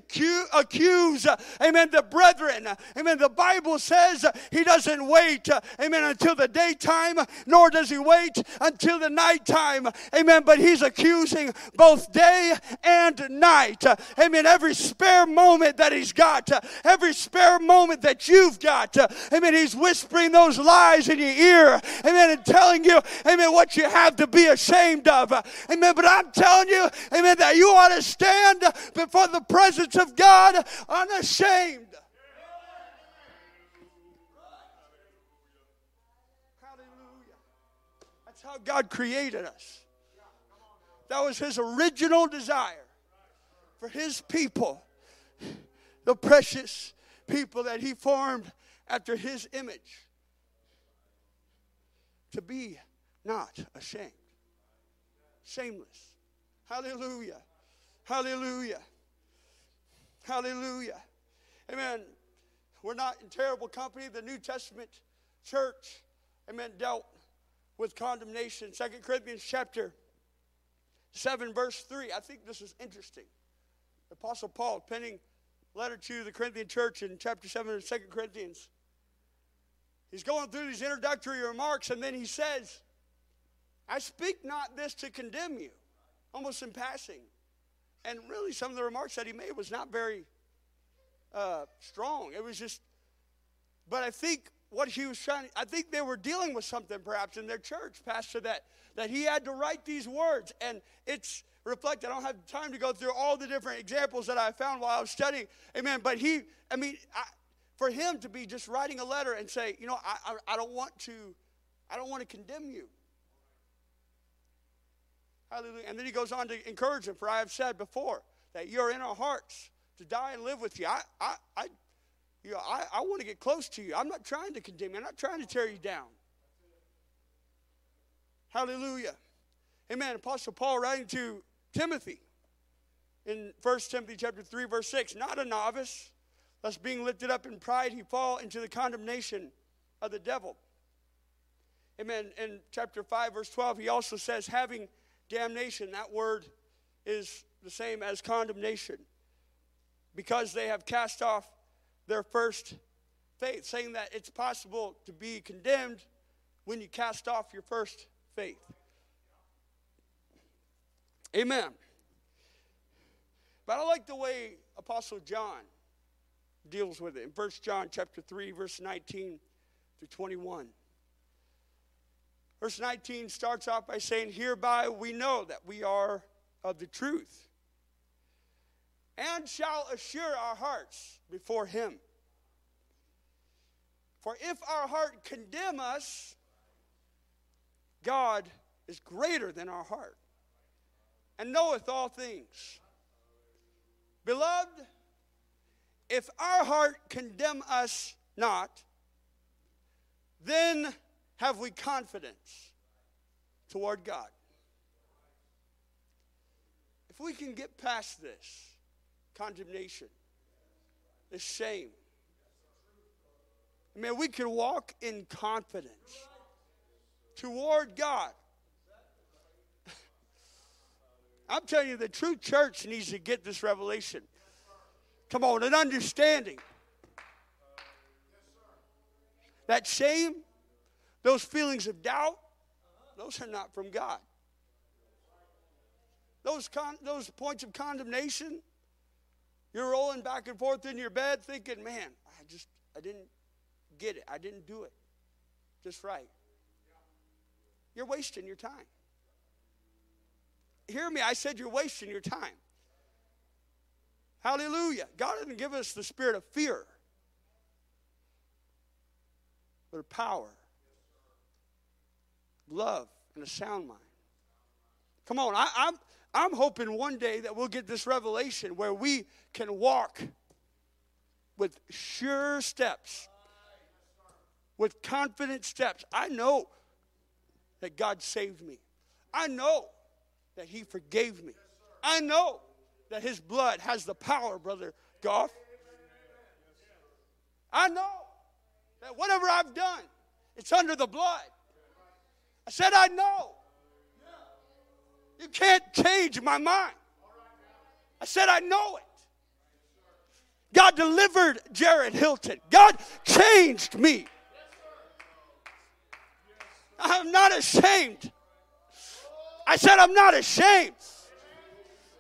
[0.53, 2.69] accuse, uh, amen, the brethren.
[2.99, 3.17] Amen.
[3.17, 5.49] The Bible says uh, he doesn't wait,
[5.81, 9.89] amen, until the daytime, nor does he wait until the nighttime.
[10.15, 10.43] Amen.
[10.45, 13.85] But he's accusing both day and night.
[14.19, 14.45] Amen.
[14.45, 16.51] Every spare moment that he's got,
[16.85, 18.95] every spare moment that you've got,
[19.33, 23.85] amen, he's whispering those lies in your ear, amen, and telling you, amen, what you
[23.85, 25.33] have to be ashamed of.
[25.71, 25.95] Amen.
[25.95, 28.63] But I'm telling you, amen, that you ought to stand
[28.95, 30.57] before the presence of God
[30.89, 31.87] unashamed.
[36.61, 37.39] Hallelujah.
[38.27, 39.81] That's how God created us.
[41.09, 42.85] That was His original desire
[43.79, 44.85] for His people,
[46.05, 46.95] the precious
[47.29, 48.51] people that He formed
[48.89, 50.09] after His image,
[52.33, 52.79] to be
[53.25, 54.11] not ashamed.
[55.45, 56.14] shameless.
[56.75, 57.41] Hallelujah.
[58.03, 58.81] Hallelujah.
[60.25, 61.01] Hallelujah.
[61.73, 62.01] Amen.
[62.83, 64.09] We're not in terrible company.
[64.09, 64.91] The New Testament
[65.45, 66.03] church,
[66.51, 67.07] amen, dealt
[67.79, 68.73] with condemnation.
[68.73, 69.95] Second Corinthians chapter
[71.13, 72.11] 7, verse 3.
[72.11, 73.27] I think this is interesting.
[74.09, 75.21] The Apostle Paul penning
[75.77, 78.69] letter to the Corinthian church in chapter 7 of 2 Corinthians.
[80.11, 82.81] He's going through these introductory remarks, and then he says,
[83.89, 85.71] I speak not this to condemn you,
[86.35, 87.21] almost in passing.
[88.05, 90.27] And really, some of the remarks that he made was not very
[91.33, 92.33] uh, strong.
[92.35, 92.83] It was just,
[93.89, 97.37] but I think what he was trying, I think they were dealing with something perhaps
[97.37, 98.65] in their church, Pastor, that,
[98.97, 100.53] that he had to write these words.
[100.61, 102.09] And it's reflected.
[102.09, 104.99] I don't have time to go through all the different examples that I found while
[104.99, 105.47] I was studying.
[105.77, 106.01] Amen.
[106.03, 107.23] But he, I mean, I,
[107.77, 110.57] for him to be just writing a letter and say, you know, I, I, I
[110.57, 111.35] don't want to,
[111.91, 112.89] I don't want to condemn you.
[115.55, 115.85] Hallelujah.
[115.87, 118.23] And then he goes on to encourage him, for I have said before
[118.55, 120.87] that you're in our hearts to die and live with you.
[120.87, 121.67] I, I, I,
[122.43, 123.95] you know, I, I want to get close to you.
[123.95, 124.97] I'm not trying to condemn you.
[124.97, 126.07] I'm not trying to tear you down.
[128.49, 129.15] Hallelujah.
[129.93, 130.17] Amen.
[130.17, 132.21] Apostle Paul writing to Timothy
[133.27, 136.11] in 1 Timothy chapter 3, verse 6, not a novice,
[136.65, 139.53] lest being lifted up in pride he fall into the condemnation
[140.03, 140.57] of the devil.
[142.01, 142.33] Amen.
[142.43, 144.89] In chapter 5, verse 12, he also says, having
[145.35, 146.47] damnation, that word
[147.05, 148.97] is the same as condemnation,
[150.15, 151.47] because they have cast off
[152.07, 152.75] their first
[153.39, 155.99] faith, saying that it's possible to be condemned
[156.65, 158.63] when you cast off your first faith.
[161.37, 161.71] Amen.
[163.67, 165.63] But I like the way Apostle John
[166.71, 169.39] deals with it in 1 John chapter 3 verse 19
[169.99, 170.69] through 21.
[172.65, 176.25] Verse 19 starts off by saying, Hereby we know that we are
[176.65, 177.51] of the truth,
[179.19, 181.97] and shall assure our hearts before Him.
[184.23, 186.37] For if our heart condemn us,
[188.03, 188.45] God
[188.89, 190.17] is greater than our heart,
[191.39, 192.81] and knoweth all things.
[194.25, 194.87] Beloved,
[196.09, 198.83] if our heart condemn us not,
[200.43, 200.95] then
[201.45, 202.71] have we confidence
[203.69, 204.29] toward God.
[207.11, 208.71] If we can get past this
[209.35, 210.07] condemnation,
[211.31, 211.89] this shame,
[213.95, 215.93] I mean, we can walk in confidence
[217.37, 218.31] toward God.
[221.51, 224.23] I'm telling you, the true church needs to get this revelation.
[225.29, 226.59] Come on, an understanding.
[229.67, 230.37] That shame,
[231.25, 232.39] those feelings of doubt,
[233.17, 234.19] those are not from God.
[236.45, 238.61] Those, con- those points of condemnation,
[239.73, 243.27] you're rolling back and forth in your bed thinking, man, I just, I didn't
[243.99, 244.25] get it.
[244.29, 244.93] I didn't do it
[245.83, 246.29] just right.
[247.95, 248.87] You're wasting your time.
[250.89, 252.57] Hear me, I said you're wasting your time.
[254.41, 255.07] Hallelujah.
[255.17, 256.85] God didn't give us the spirit of fear,
[259.91, 260.49] but of power,
[262.69, 264.01] love, and a sound mind.
[265.27, 265.95] Come on, I, I'm,
[266.35, 270.21] I'm hoping one day that we'll get this revelation where we can walk
[271.57, 273.29] with sure steps,
[274.77, 276.05] with confident steps.
[276.13, 276.69] I know
[277.81, 278.81] that God saved me.
[279.33, 279.87] I know
[280.57, 281.53] that He forgave me.
[282.03, 282.61] I know
[283.11, 285.51] that His blood has the power, Brother Goff.
[287.73, 288.11] I know
[289.01, 290.03] that whatever I've done,
[290.57, 291.43] it's under the blood.
[292.67, 293.53] I said, I know.
[295.41, 296.95] You can't change my mind.
[298.21, 299.03] I said, I know it.
[300.73, 302.61] God delivered Jared Hilton.
[302.71, 304.27] God changed me.
[306.99, 308.33] I'm not ashamed.
[309.67, 310.95] I said, I'm not ashamed.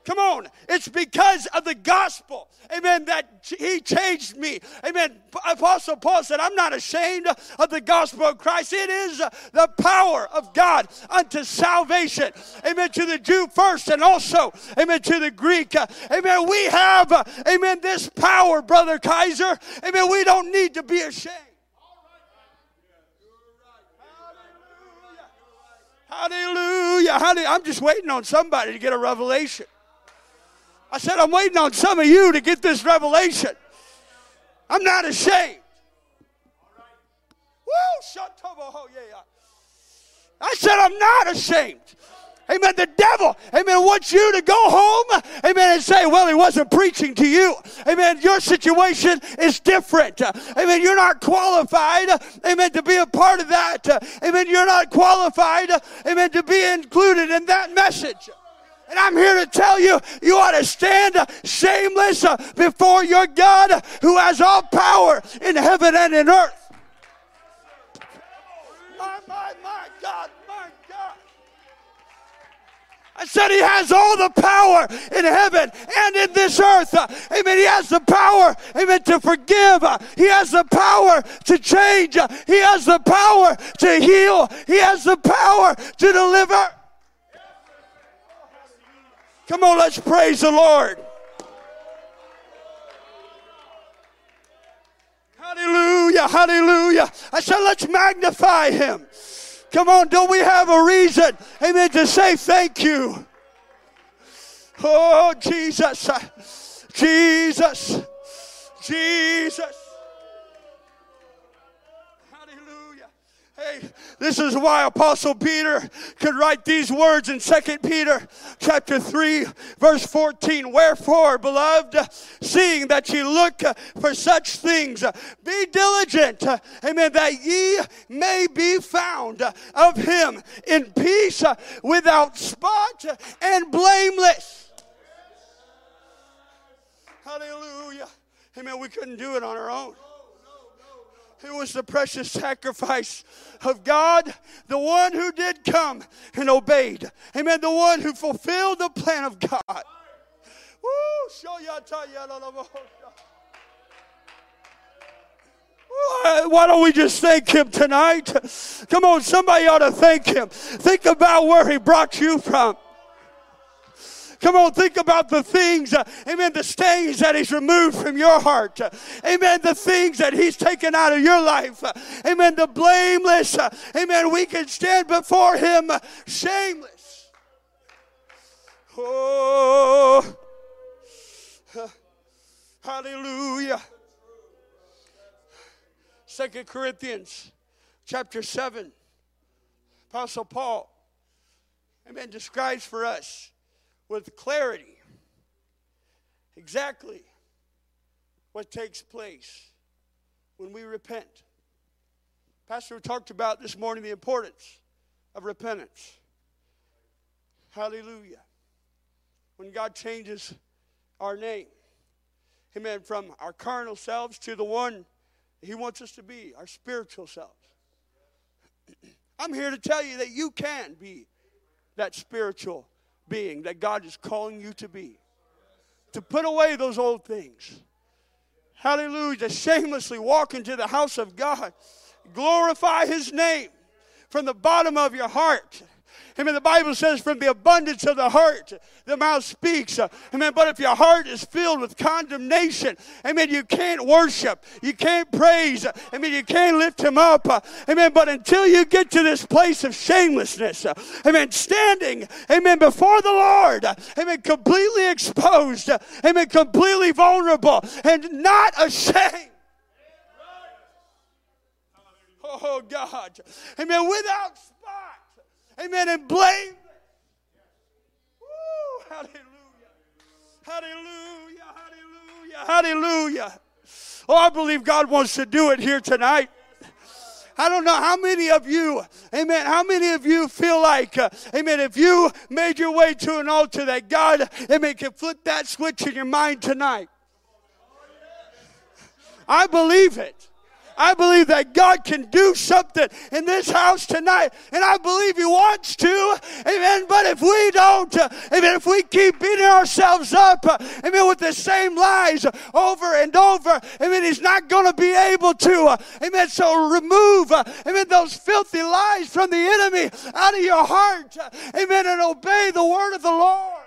[0.04, 0.48] Come on.
[0.68, 2.48] It's because of the gospel.
[2.74, 3.06] Amen.
[3.06, 4.60] That he changed me.
[4.86, 5.16] Amen.
[5.48, 7.26] Apostle Paul said, I'm not ashamed
[7.58, 8.72] of the gospel of Christ.
[8.72, 9.18] It is
[9.52, 12.32] the power of God unto salvation.
[12.66, 12.90] Amen.
[12.90, 15.74] To the Jew first and also, amen, to the Greek.
[16.10, 16.48] Amen.
[16.48, 19.58] We have, amen, this power, Brother Kaiser.
[19.82, 20.10] Amen.
[20.10, 21.36] We don't need to be ashamed.
[26.08, 27.18] Hallelujah.
[27.18, 27.48] Hallelujah.
[27.48, 29.66] I'm just waiting on somebody to get a revelation.
[30.94, 33.50] I said, I'm waiting on some of you to get this revelation.
[34.70, 35.58] I'm not ashamed.
[37.66, 37.72] Woo.
[40.40, 41.80] I said, I'm not ashamed.
[42.48, 42.74] Amen.
[42.76, 47.12] The devil, amen, wants you to go home, amen, and say, well, he wasn't preaching
[47.16, 47.56] to you.
[47.88, 48.20] Amen.
[48.20, 50.20] Your situation is different.
[50.56, 50.80] Amen.
[50.80, 52.08] You're not qualified,
[52.46, 53.88] amen, to be a part of that.
[54.22, 54.46] Amen.
[54.48, 55.70] You're not qualified,
[56.06, 58.30] amen, to be included in that message.
[58.94, 62.24] And I'm here to tell you, you ought to stand shameless
[62.54, 66.72] before your God who has all power in heaven and in earth.
[68.96, 71.14] My, my, my God, my God.
[73.16, 74.86] I said he has all the power
[75.18, 76.94] in heaven and in this earth.
[77.32, 77.58] Amen.
[77.58, 79.82] He has the power, amen, to forgive.
[80.16, 82.14] He has the power to change.
[82.46, 84.48] He has the power to heal.
[84.68, 86.73] He has the power to deliver.
[89.46, 90.98] Come on, let's praise the Lord.
[95.38, 97.12] Hallelujah, hallelujah.
[97.32, 99.06] I said, let's magnify him.
[99.70, 103.26] Come on, don't we have a reason, amen, to say thank you?
[104.82, 106.10] Oh, Jesus,
[106.92, 108.00] Jesus,
[108.82, 109.83] Jesus.
[113.64, 113.88] Hey,
[114.18, 115.88] this is why Apostle Peter
[116.18, 118.26] could write these words in 2 Peter
[118.58, 119.46] chapter 3,
[119.78, 120.70] verse 14.
[120.70, 121.96] Wherefore, beloved,
[122.42, 123.62] seeing that ye look
[124.00, 125.02] for such things,
[125.44, 126.42] be diligent,
[126.84, 129.40] amen, that ye may be found
[129.74, 131.42] of him in peace,
[131.82, 133.04] without spot,
[133.40, 134.72] and blameless.
[137.24, 138.08] Hallelujah.
[138.58, 138.78] Amen.
[138.78, 139.94] We couldn't do it on our own.
[141.44, 143.22] It was the precious sacrifice
[143.62, 144.32] of God,
[144.66, 146.02] the one who did come
[146.34, 147.10] and obeyed.
[147.36, 147.60] Amen.
[147.60, 149.82] The one who fulfilled the plan of God.
[156.46, 158.32] Why don't we just thank him tonight?
[158.88, 160.48] Come on, somebody ought to thank him.
[160.48, 162.76] Think about where he brought you from.
[164.44, 168.38] Come on, think about the things, uh, amen, the stains that He's removed from your
[168.38, 168.78] heart.
[168.78, 168.90] Uh,
[169.24, 171.82] amen, the things that He's taken out of your life.
[171.82, 171.94] Uh,
[172.26, 173.56] amen, the blameless.
[173.96, 175.90] Amen, we can stand before Him
[176.26, 177.30] shameless.
[178.98, 180.36] Oh,
[182.84, 183.80] hallelujah.
[186.26, 187.50] Second Corinthians
[188.04, 188.92] chapter 7.
[190.10, 190.94] Apostle Paul,
[192.06, 193.50] amen, describes for us
[194.08, 194.98] with clarity
[196.56, 197.22] exactly
[198.52, 199.70] what takes place
[200.56, 201.44] when we repent.
[202.68, 204.78] Pastor talked about this morning the importance
[205.34, 206.18] of repentance.
[207.70, 208.40] Hallelujah.
[209.56, 210.54] When God changes
[211.20, 211.66] our name,
[212.76, 215.04] amen, from our carnal selves to the one
[215.60, 217.52] He wants us to be, our spiritual selves.
[219.38, 221.26] I'm here to tell you that you can be
[221.96, 222.86] that spiritual
[223.28, 225.18] being that God is calling you to be.
[226.12, 227.80] To put away those old things.
[228.74, 229.38] Hallelujah.
[229.38, 231.72] To shamelessly walk into the house of God.
[232.34, 233.68] Glorify His name
[234.28, 235.82] from the bottom of your heart.
[236.38, 236.54] Amen.
[236.54, 238.72] The Bible says, from the abundance of the heart,
[239.04, 240.00] the mouth speaks.
[240.32, 240.52] Amen.
[240.54, 244.64] But if your heart is filled with condemnation, amen, you can't worship.
[244.82, 245.86] You can't praise.
[246.12, 246.32] Amen.
[246.32, 247.46] You can't lift him up.
[247.88, 248.12] Amen.
[248.12, 250.86] But until you get to this place of shamelessness,
[251.24, 253.86] amen, standing, amen, before the Lord,
[254.18, 255.88] amen, completely exposed,
[256.24, 259.50] amen, completely vulnerable, and not ashamed.
[262.46, 263.40] Oh, God.
[263.80, 264.08] Amen.
[264.08, 264.56] Without
[265.80, 266.08] Amen.
[266.08, 266.74] And blame.
[268.40, 268.46] Woo,
[269.08, 269.40] hallelujah.
[270.62, 271.64] Hallelujah.
[271.74, 272.66] Hallelujah.
[272.66, 273.60] Hallelujah.
[274.28, 276.50] Oh, I believe God wants to do it here tonight.
[277.56, 279.02] I don't know how many of you,
[279.32, 283.38] amen, how many of you feel like, uh, amen, if you made your way to
[283.38, 287.08] an altar that God, amen, can flip that switch in your mind tonight.
[289.46, 290.48] I believe it.
[290.96, 295.44] I believe that God can do something in this house tonight, and I believe He
[295.44, 296.40] wants to.
[296.66, 297.06] Amen.
[297.08, 300.64] But if we don't, amen, if we keep beating ourselves up,
[301.04, 305.54] amen, with the same lies over and over, amen, He's not going to be able
[305.54, 305.98] to.
[306.22, 306.48] Amen.
[306.48, 311.36] So remove, amen, those filthy lies from the enemy out of your heart.
[311.74, 312.06] Amen.
[312.06, 313.83] And obey the word of the Lord.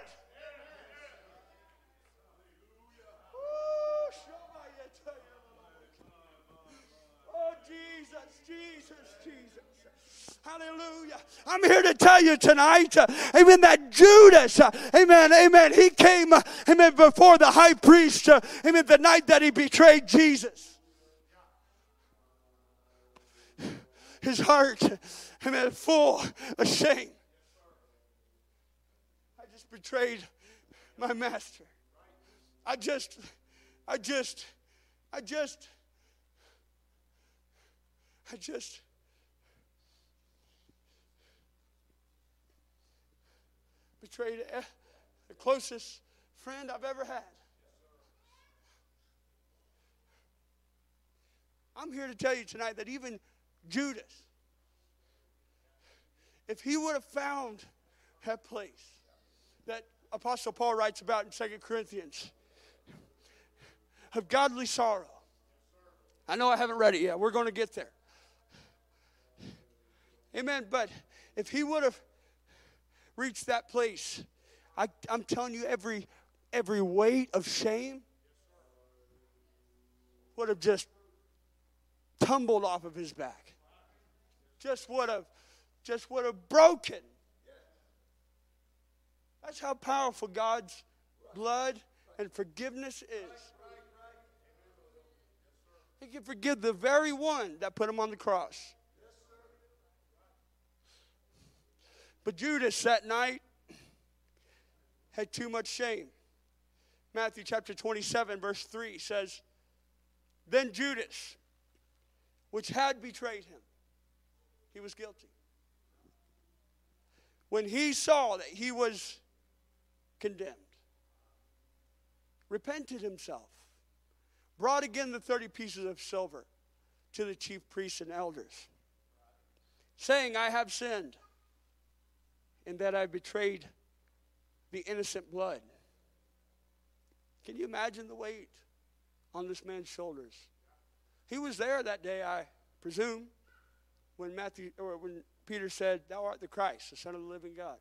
[10.87, 11.17] Hallelujah.
[11.45, 16.33] I'm here to tell you tonight, uh, amen, that Judas, uh, amen, amen, he came,
[16.33, 20.77] uh, amen, before the high priest, uh, amen, the night that he betrayed Jesus.
[24.21, 24.81] His heart,
[25.45, 26.21] amen, full
[26.57, 27.09] of shame.
[29.39, 30.19] I just betrayed
[30.97, 31.63] my master.
[32.65, 33.19] I just,
[33.87, 34.45] I just,
[35.13, 35.69] I just,
[38.33, 38.81] I just.
[44.09, 44.39] Betrayed
[45.27, 45.99] the closest
[46.35, 47.23] friend I've ever had.
[51.75, 53.19] I'm here to tell you tonight that even
[53.69, 54.23] Judas,
[56.47, 57.65] if he would have found
[58.25, 58.91] that place
[59.65, 59.83] that
[60.13, 62.31] Apostle Paul writes about in Second Corinthians
[64.15, 65.05] of godly sorrow.
[66.29, 67.19] I know I haven't read it yet.
[67.19, 67.91] We're going to get there.
[70.35, 70.65] Amen.
[70.69, 70.89] But
[71.35, 71.99] if he would have
[73.17, 74.23] reached that place,
[74.77, 76.07] I, I'm telling you, every
[76.53, 78.01] every weight of shame
[80.35, 80.87] would have just
[82.19, 83.53] tumbled off of his back.
[84.59, 85.25] Just would have,
[85.83, 86.99] just would have broken.
[89.43, 90.83] That's how powerful God's
[91.33, 91.79] blood
[92.19, 93.39] and forgiveness is.
[95.99, 98.75] He can forgive the very one that put him on the cross.
[102.27, 103.41] But Judas that night
[105.11, 106.07] had too much shame.
[107.13, 109.41] Matthew chapter 27, verse 3 says,
[110.45, 111.37] Then Judas,
[112.51, 113.61] which had betrayed him,
[114.73, 115.29] he was guilty.
[117.47, 119.19] When he saw that he was
[120.19, 120.51] condemned,
[122.49, 123.47] repented himself,
[124.59, 126.43] brought again the 30 pieces of silver
[127.13, 128.67] to the chief priests and elders,
[129.95, 131.15] saying, I have sinned
[132.67, 133.65] in that I betrayed
[134.71, 135.61] the innocent blood.
[137.45, 138.49] Can you imagine the weight
[139.33, 140.33] on this man's shoulders?
[141.27, 142.45] He was there that day, I
[142.81, 143.27] presume,
[144.17, 147.53] when Matthew or when Peter said, Thou art the Christ, the Son of the living
[147.55, 147.77] God.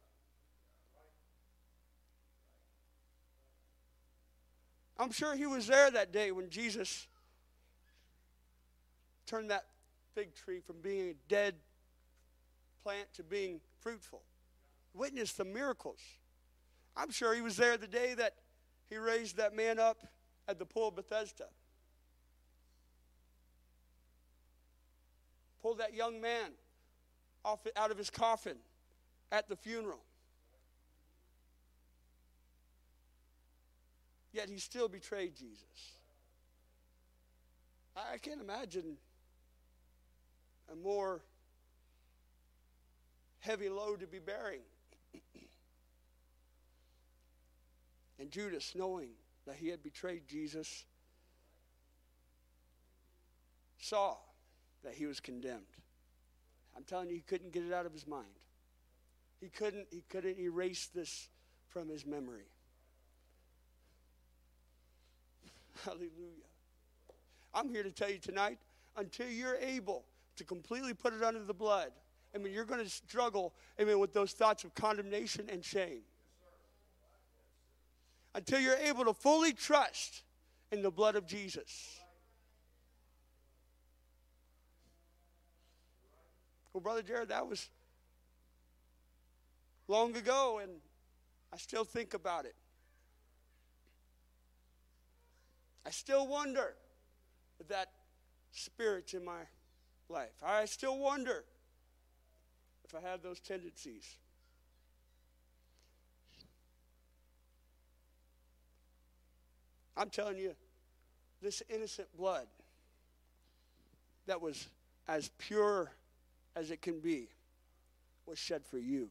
[4.99, 7.09] I'm sure he was there that day when Jesus
[9.27, 9.67] turned that
[10.15, 11.57] fig tree from being a dead
[12.85, 14.23] plant to being fruitful.
[14.97, 16.01] Witnessed the miracles.
[16.97, 18.33] I'm sure he was there the day that
[18.89, 19.99] he raised that man up
[20.49, 21.45] at the pool of Bethesda.
[25.61, 26.53] Pulled that young man
[27.45, 28.57] off out of his coffin
[29.31, 30.01] at the funeral.
[34.33, 35.97] Yet he still betrayed Jesus.
[37.95, 38.97] I can't imagine
[40.73, 41.23] a more
[43.41, 44.61] heavy load to be bearing.
[48.19, 49.11] And Judas, knowing
[49.47, 50.85] that he had betrayed Jesus,
[53.79, 54.17] saw
[54.83, 55.63] that he was condemned.
[56.77, 58.27] I'm telling you, he couldn't get it out of his mind.
[59.41, 61.29] He couldn't, he couldn't erase this
[61.69, 62.47] from his memory.
[65.85, 66.11] Hallelujah.
[67.55, 68.59] I'm here to tell you tonight
[68.97, 70.05] until you're able
[70.37, 71.91] to completely put it under the blood,
[72.37, 76.03] I mean, you're going to struggle, I mean, with those thoughts of condemnation and shame.
[78.35, 80.23] Until you're able to fully trust
[80.71, 81.99] in the blood of Jesus.
[86.75, 87.71] Well, Brother Jared, that was
[89.89, 90.73] long ago, and
[91.55, 92.55] I still think about it.
[95.87, 96.75] I still wonder
[97.59, 97.93] if that
[98.51, 99.41] spirit's in my
[100.11, 100.35] life.
[100.45, 101.47] I still wonder
[102.87, 104.17] if I have those tendencies.
[109.97, 110.55] I'm telling you,
[111.43, 112.47] this innocent blood
[114.27, 114.69] that was
[115.09, 115.91] as pure
[116.55, 117.29] as it can be
[118.27, 119.09] was shed for you.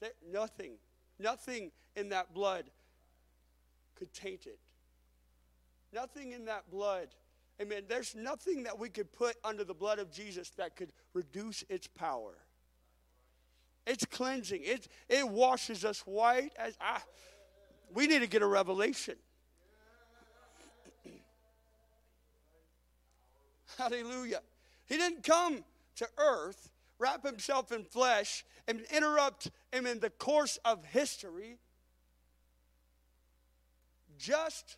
[0.00, 0.72] There, nothing,
[1.18, 2.64] nothing in that blood
[3.94, 4.58] could taint it.
[5.92, 7.08] Nothing in that blood.
[7.60, 7.84] Amen.
[7.88, 11.86] There's nothing that we could put under the blood of Jesus that could reduce its
[11.86, 12.34] power.
[13.86, 14.62] It's cleansing.
[14.62, 17.02] It, it washes us white as ah,
[17.94, 19.14] we need to get a revelation.
[23.78, 24.42] Hallelujah.
[24.86, 25.64] He didn't come
[25.96, 31.58] to earth, wrap himself in flesh, and interrupt him in the course of history
[34.18, 34.76] just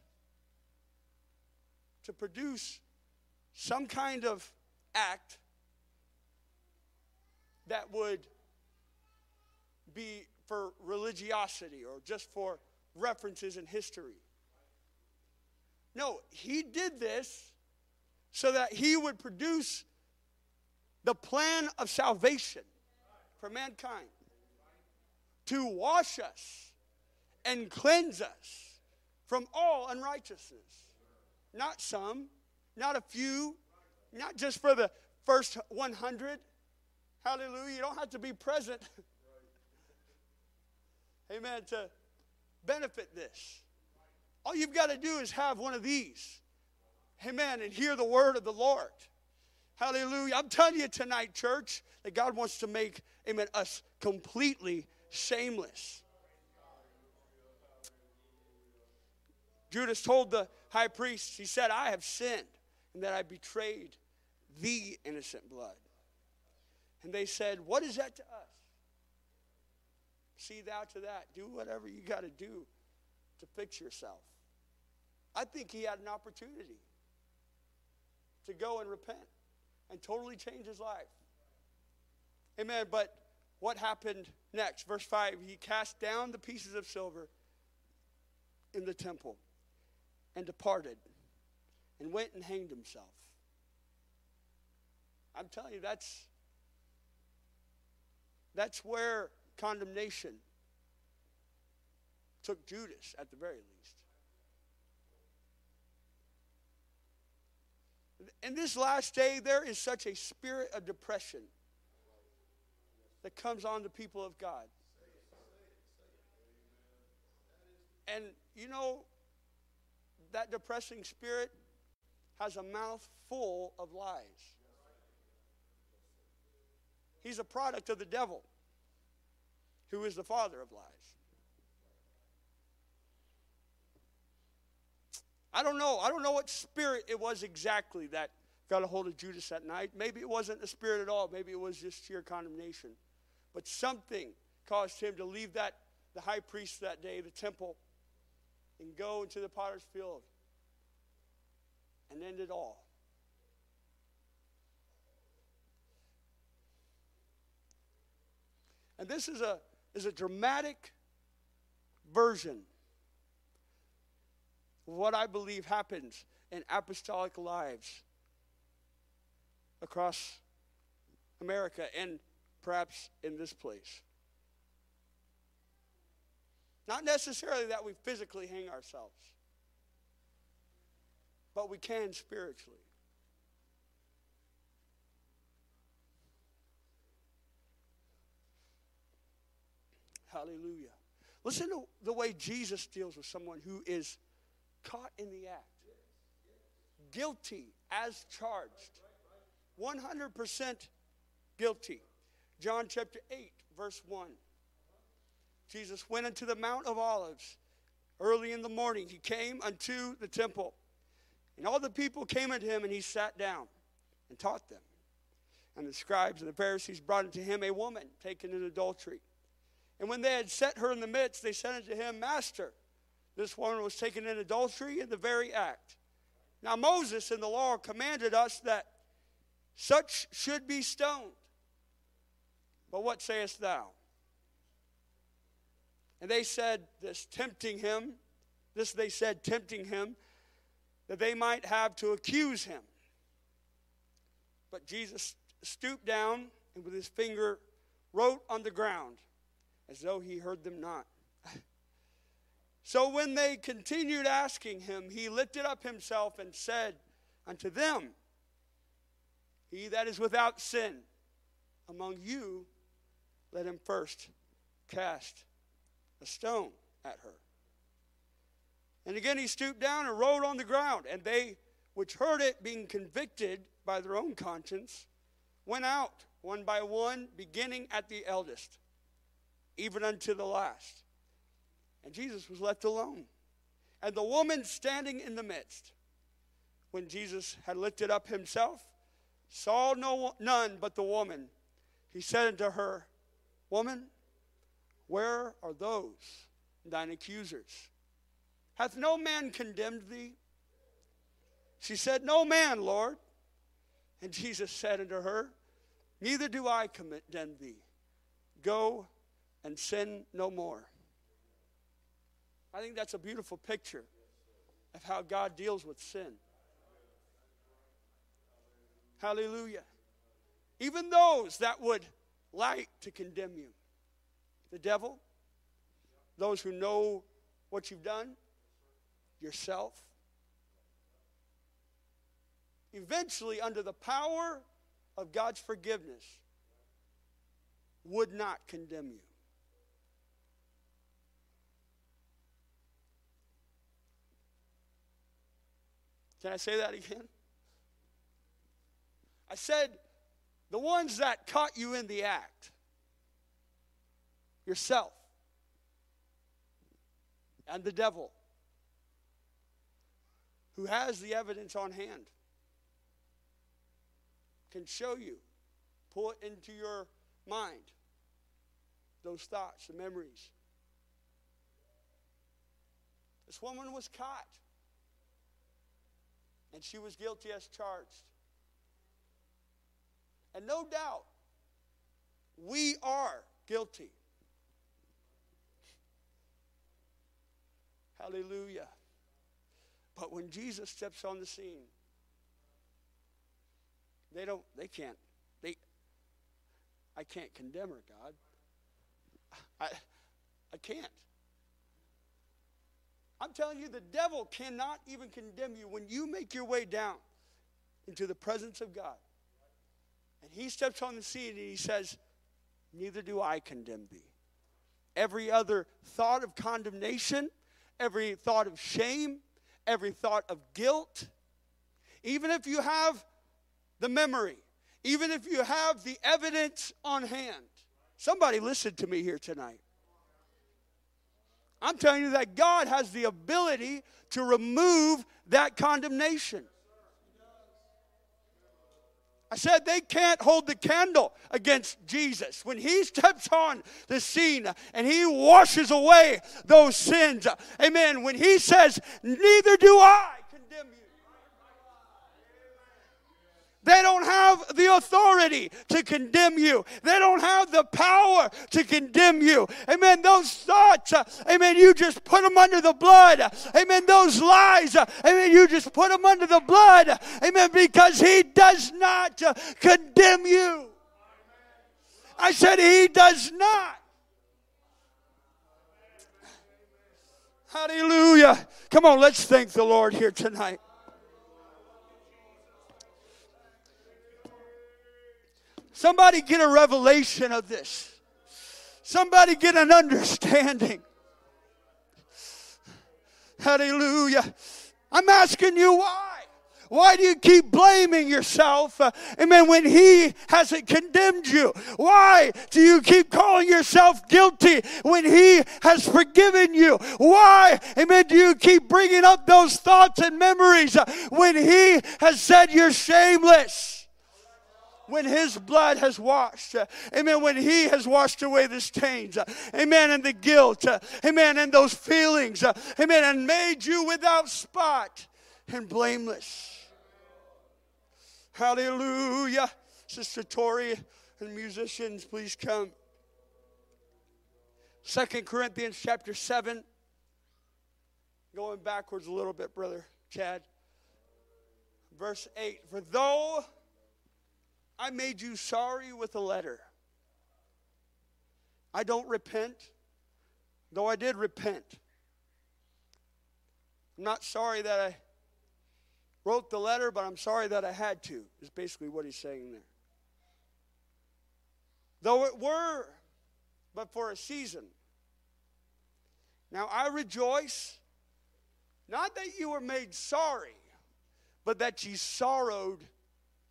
[2.09, 2.81] to produce
[3.53, 4.51] some kind of
[4.95, 5.37] act
[7.67, 8.21] that would
[9.93, 12.59] be for religiosity or just for
[12.95, 14.23] references in history.
[15.95, 17.53] No, he did this
[18.33, 19.85] so that he would produce
[21.05, 22.63] the plan of salvation
[23.39, 24.09] for mankind
[25.45, 26.73] to wash us
[27.45, 28.79] and cleanse us
[29.27, 30.88] from all unrighteousness.
[31.55, 32.27] Not some,
[32.77, 33.57] not a few,
[34.13, 34.91] not just for the
[35.25, 36.39] first 100.
[37.25, 37.75] Hallelujah.
[37.75, 38.83] You don't have to be present.
[41.33, 41.63] Amen.
[41.69, 41.89] To
[42.65, 43.63] benefit this.
[44.45, 46.41] All you've got to do is have one of these.
[47.27, 47.61] Amen.
[47.63, 48.91] And hear the word of the Lord.
[49.77, 50.35] Hallelujah.
[50.37, 56.03] I'm telling you tonight, church, that God wants to make, amen, us completely shameless.
[59.71, 62.47] Judas told the high priest, he said, I have sinned
[62.95, 63.97] and that I betrayed
[64.61, 65.77] the innocent blood.
[67.03, 68.49] And they said, What is that to us?
[70.37, 71.27] See thou to that.
[71.35, 72.67] Do whatever you got to do
[73.41, 74.21] to fix yourself.
[75.35, 76.81] I think he had an opportunity
[78.47, 79.19] to go and repent
[79.91, 81.07] and totally change his life.
[82.61, 82.87] Amen.
[82.91, 83.15] But
[83.61, 84.87] what happened next?
[84.87, 87.29] Verse 5 He cast down the pieces of silver
[88.75, 89.37] in the temple
[90.37, 90.97] and departed
[92.01, 93.07] and went and hanged himself.
[95.37, 96.23] I'm telling you, that's,
[98.55, 100.35] that's where condemnation
[102.43, 103.95] took Judas at the very least.
[108.43, 111.41] In this last day, there is such a spirit of depression
[113.23, 114.65] that comes on the people of God.
[118.07, 118.25] And
[118.57, 119.01] you know,
[120.39, 121.51] that depressing spirit
[122.39, 124.23] has a mouth full of lies.
[127.25, 128.43] He's a product of the devil,
[129.91, 130.83] who is the father of lies.
[135.53, 135.99] I don't know.
[135.99, 138.31] I don't know what spirit it was exactly that
[138.71, 139.91] got a hold of Judas that night.
[139.99, 141.29] Maybe it wasn't a spirit at all.
[141.33, 142.91] Maybe it was just sheer condemnation.
[143.53, 144.29] But something
[144.69, 145.75] caused him to leave that
[146.15, 147.75] the high priest that day, the temple,
[148.81, 150.23] and go into the potter's field
[152.11, 152.85] and end it all.
[158.99, 159.59] And this is a,
[159.95, 160.93] is a dramatic
[162.13, 162.61] version
[164.87, 168.03] of what I believe happens in apostolic lives
[169.83, 170.39] across
[171.41, 172.19] America and
[172.63, 174.01] perhaps in this place.
[176.89, 179.13] Not necessarily that we physically hang ourselves,
[181.55, 182.79] but we can spiritually.
[190.29, 190.89] Hallelujah.
[191.45, 194.17] Listen to the way Jesus deals with someone who is
[194.83, 195.67] caught in the act,
[197.13, 199.01] guilty as charged,
[199.79, 200.89] 100%
[201.59, 202.01] guilty.
[202.61, 204.29] John chapter 8, verse 1.
[205.69, 207.57] Jesus went unto the Mount of Olives.
[208.21, 210.75] Early in the morning, he came unto the temple.
[211.57, 213.67] And all the people came unto him, and he sat down
[214.29, 214.81] and taught them.
[215.77, 219.21] And the scribes and the Pharisees brought unto him a woman taken in adultery.
[220.01, 222.73] And when they had set her in the midst, they said unto him, Master,
[223.37, 225.97] this woman was taken in adultery in the very act.
[226.63, 228.87] Now Moses in the law commanded us that
[229.77, 231.33] such should be stoned.
[232.91, 233.91] But what sayest thou?
[236.21, 238.15] And they said this, tempting him,
[238.75, 240.17] this they said, tempting him,
[241.09, 242.83] that they might have to accuse him.
[244.71, 247.59] But Jesus stooped down and with his finger
[248.13, 249.19] wrote on the ground
[249.89, 251.07] as though he heard them not.
[252.83, 256.97] so when they continued asking him, he lifted up himself and said
[257.47, 258.11] unto them,
[259.71, 260.97] He that is without sin
[261.89, 262.67] among you,
[263.53, 264.29] let him first
[264.89, 265.45] cast
[266.23, 266.71] a stone
[267.05, 267.35] at her.
[269.07, 271.07] And again he stooped down and wrote on the ground.
[271.11, 271.57] And they
[271.99, 275.07] which heard it, being convicted by their own conscience,
[275.67, 278.79] went out one by one, beginning at the eldest,
[279.77, 281.03] even unto the last.
[282.05, 283.25] And Jesus was left alone.
[284.01, 285.91] And the woman standing in the midst,
[286.93, 288.81] when Jesus had lifted up himself,
[289.49, 291.49] saw no none but the woman.
[292.13, 293.09] He said unto her,
[293.71, 294.07] Woman,
[295.09, 296.47] where are those
[296.87, 297.89] thine accusers?
[298.75, 300.35] Hath no man condemned thee?
[301.81, 303.17] She said, No man, Lord.
[304.23, 305.51] And Jesus said unto her,
[306.21, 307.77] Neither do I condemn thee.
[308.63, 309.07] Go
[309.65, 310.85] and sin no more.
[312.75, 314.05] I think that's a beautiful picture
[314.95, 316.35] of how God deals with sin.
[319.19, 319.83] Hallelujah.
[320.81, 322.05] Even those that would
[322.53, 323.69] like to condemn you.
[324.71, 325.19] The devil,
[326.37, 327.25] those who know
[327.71, 328.33] what you've done,
[329.41, 329.95] yourself.
[332.93, 334.61] Eventually, under the power
[335.17, 336.25] of God's forgiveness,
[338.05, 339.21] would not condemn you.
[346.41, 347.25] Can I say that again?
[349.51, 349.91] I said,
[350.71, 352.71] the ones that caught you in the act,
[354.69, 355.15] yourself,
[357.67, 358.31] and the devil,
[360.77, 362.27] who has the evidence on hand,
[364.71, 365.37] can show you,
[366.13, 367.07] pull it into your
[367.49, 367.81] mind,
[369.25, 370.51] those thoughts, the memories.
[373.47, 374.59] This woman was caught,
[376.75, 378.27] and she was guilty as charged.
[380.55, 381.25] And no doubt,
[382.63, 384.11] we are guilty.
[388.21, 388.89] Hallelujah.
[390.17, 391.87] But when Jesus steps on the scene,
[394.35, 395.17] they don't, they can't,
[395.63, 395.77] they,
[397.17, 398.35] I can't condemn her, God.
[399.81, 399.87] I,
[400.75, 401.09] I can't.
[403.41, 407.15] I'm telling you, the devil cannot even condemn you when you make your way down
[408.09, 409.15] into the presence of God.
[410.43, 412.17] And he steps on the scene and he says,
[412.93, 414.25] Neither do I condemn thee.
[415.15, 417.51] Every other thought of condemnation,
[418.01, 419.39] every thought of shame,
[419.87, 421.29] every thought of guilt,
[422.23, 423.25] even if you have
[424.01, 424.59] the memory,
[425.05, 427.65] even if you have the evidence on hand.
[428.17, 429.81] Somebody listen to me here tonight.
[431.81, 436.65] I'm telling you that God has the ability to remove that condemnation.
[439.51, 442.65] I said they can't hold the candle against Jesus.
[442.65, 447.47] When he steps on the scene and he washes away those sins,
[447.83, 448.23] amen.
[448.23, 450.99] When he says, Neither do I condemn you,
[453.89, 456.85] they don't have the authority to condemn you.
[457.03, 459.67] They don't have the power to condemn you.
[459.89, 460.23] Amen.
[460.23, 463.41] Those thoughts, uh, amen, you just put them under the blood.
[463.75, 464.05] Amen.
[464.07, 467.19] Those lies, uh, amen, you just put them under the blood.
[467.43, 467.71] Amen.
[467.73, 470.89] Because he does not uh, condemn you.
[472.39, 473.97] I said, He does not.
[477.69, 478.67] Hallelujah.
[478.91, 480.81] Come on, let's thank the Lord here tonight.
[485.99, 488.15] Somebody get a revelation of this.
[489.03, 491.03] Somebody get an understanding.
[493.59, 494.55] Hallelujah.
[495.11, 496.37] I'm asking you why.
[496.89, 499.01] Why do you keep blaming yourself?
[499.01, 499.67] Uh, amen.
[499.67, 506.09] When he hasn't condemned you, why do you keep calling yourself guilty when he has
[506.09, 506.99] forgiven you?
[507.17, 512.41] Why, amen, do you keep bringing up those thoughts and memories uh, when he has
[512.41, 513.98] said you're shameless?
[515.09, 516.77] When his blood has washed.
[517.17, 517.43] Amen.
[517.43, 519.39] When he has washed away the stains.
[519.75, 520.11] Amen.
[520.11, 520.85] And the guilt.
[521.25, 521.59] Amen.
[521.59, 522.63] And those feelings.
[522.63, 523.25] Amen.
[523.25, 525.27] And made you without spot
[525.73, 526.87] and blameless.
[528.53, 529.71] Hallelujah.
[530.07, 530.95] Sister Tori
[531.41, 532.91] and musicians, please come.
[535.03, 536.85] Second Corinthians chapter 7.
[538.55, 540.63] Going backwards a little bit, brother Chad.
[542.19, 542.81] Verse 8.
[542.91, 543.65] For though
[544.99, 546.81] I made you sorry with a letter.
[548.93, 549.77] I don't repent,
[550.93, 551.85] though I did repent.
[554.17, 555.17] I'm not sorry that I
[556.45, 559.71] wrote the letter, but I'm sorry that I had to, is basically what he's saying
[559.71, 559.85] there.
[562.23, 563.07] Though it were
[563.99, 564.85] but for a season.
[566.71, 567.99] Now I rejoice,
[569.09, 570.77] not that you were made sorry,
[571.65, 573.03] but that ye sorrowed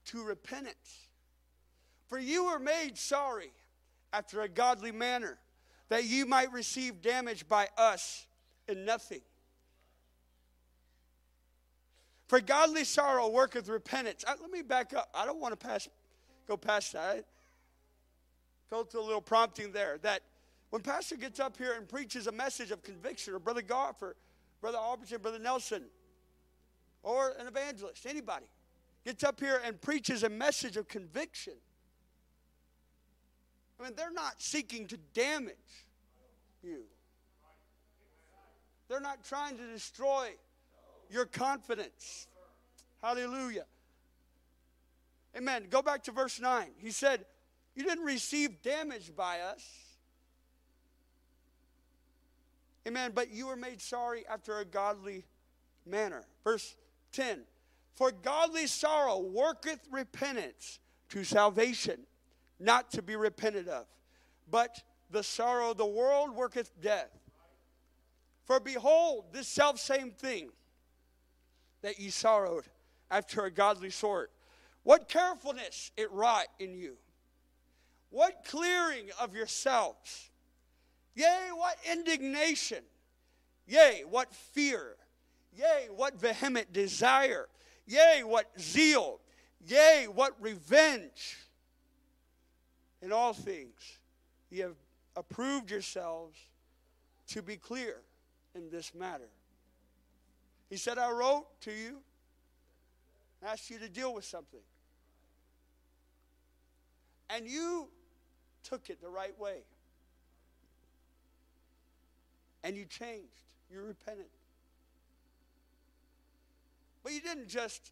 [0.07, 1.06] to repentance.
[2.07, 3.51] For you were made sorry
[4.13, 5.37] after a godly manner,
[5.89, 8.25] that you might receive damage by us
[8.67, 9.21] in nothing.
[12.27, 14.25] For godly sorrow worketh repentance.
[14.27, 15.09] I, let me back up.
[15.13, 15.87] I don't want to pass,
[16.47, 17.17] go past that.
[17.17, 17.23] I
[18.69, 20.21] felt a little prompting there that
[20.69, 24.15] when Pastor gets up here and preaches a message of conviction, or Brother Goff, or
[24.59, 25.83] Brother Albertson, Brother Nelson,
[27.03, 28.45] or an evangelist, anybody,
[29.05, 31.53] gets up here and preaches a message of conviction,
[33.79, 35.55] I mean, they're not seeking to damage
[36.63, 36.83] you.
[38.87, 40.29] They're not trying to destroy
[41.09, 42.27] your confidence.
[43.01, 43.65] Hallelujah.
[45.35, 45.67] Amen.
[45.69, 46.67] Go back to verse 9.
[46.77, 47.25] He said,
[47.75, 49.63] You didn't receive damage by us.
[52.87, 53.11] Amen.
[53.13, 55.25] But you were made sorry after a godly
[55.85, 56.23] manner.
[56.43, 56.75] Verse
[57.11, 57.41] 10
[57.93, 61.99] For godly sorrow worketh repentance to salvation,
[62.59, 63.85] not to be repented of.
[64.49, 67.09] But the sorrow of the world worketh death.
[68.45, 70.49] For behold, this self same thing
[71.81, 72.65] that ye sorrowed
[73.11, 74.31] after a godly sort,
[74.83, 76.97] what carefulness it wrought in you,
[78.09, 80.29] what clearing of yourselves,
[81.13, 82.83] yea, what indignation,
[83.65, 84.95] yea, what fear,
[85.55, 87.47] yea, what vehement desire,
[87.85, 89.19] yea, what zeal,
[89.65, 91.37] yea, what revenge.
[93.01, 93.99] In all things,
[94.49, 94.75] you have
[95.15, 96.37] approved yourselves
[97.29, 97.97] to be clear
[98.55, 99.29] in this matter.
[100.69, 101.99] He said, I wrote to you,
[103.45, 104.59] asked you to deal with something.
[107.29, 107.87] And you
[108.63, 109.59] took it the right way.
[112.63, 113.43] And you changed.
[113.71, 114.25] You repented.
[117.03, 117.91] But you didn't just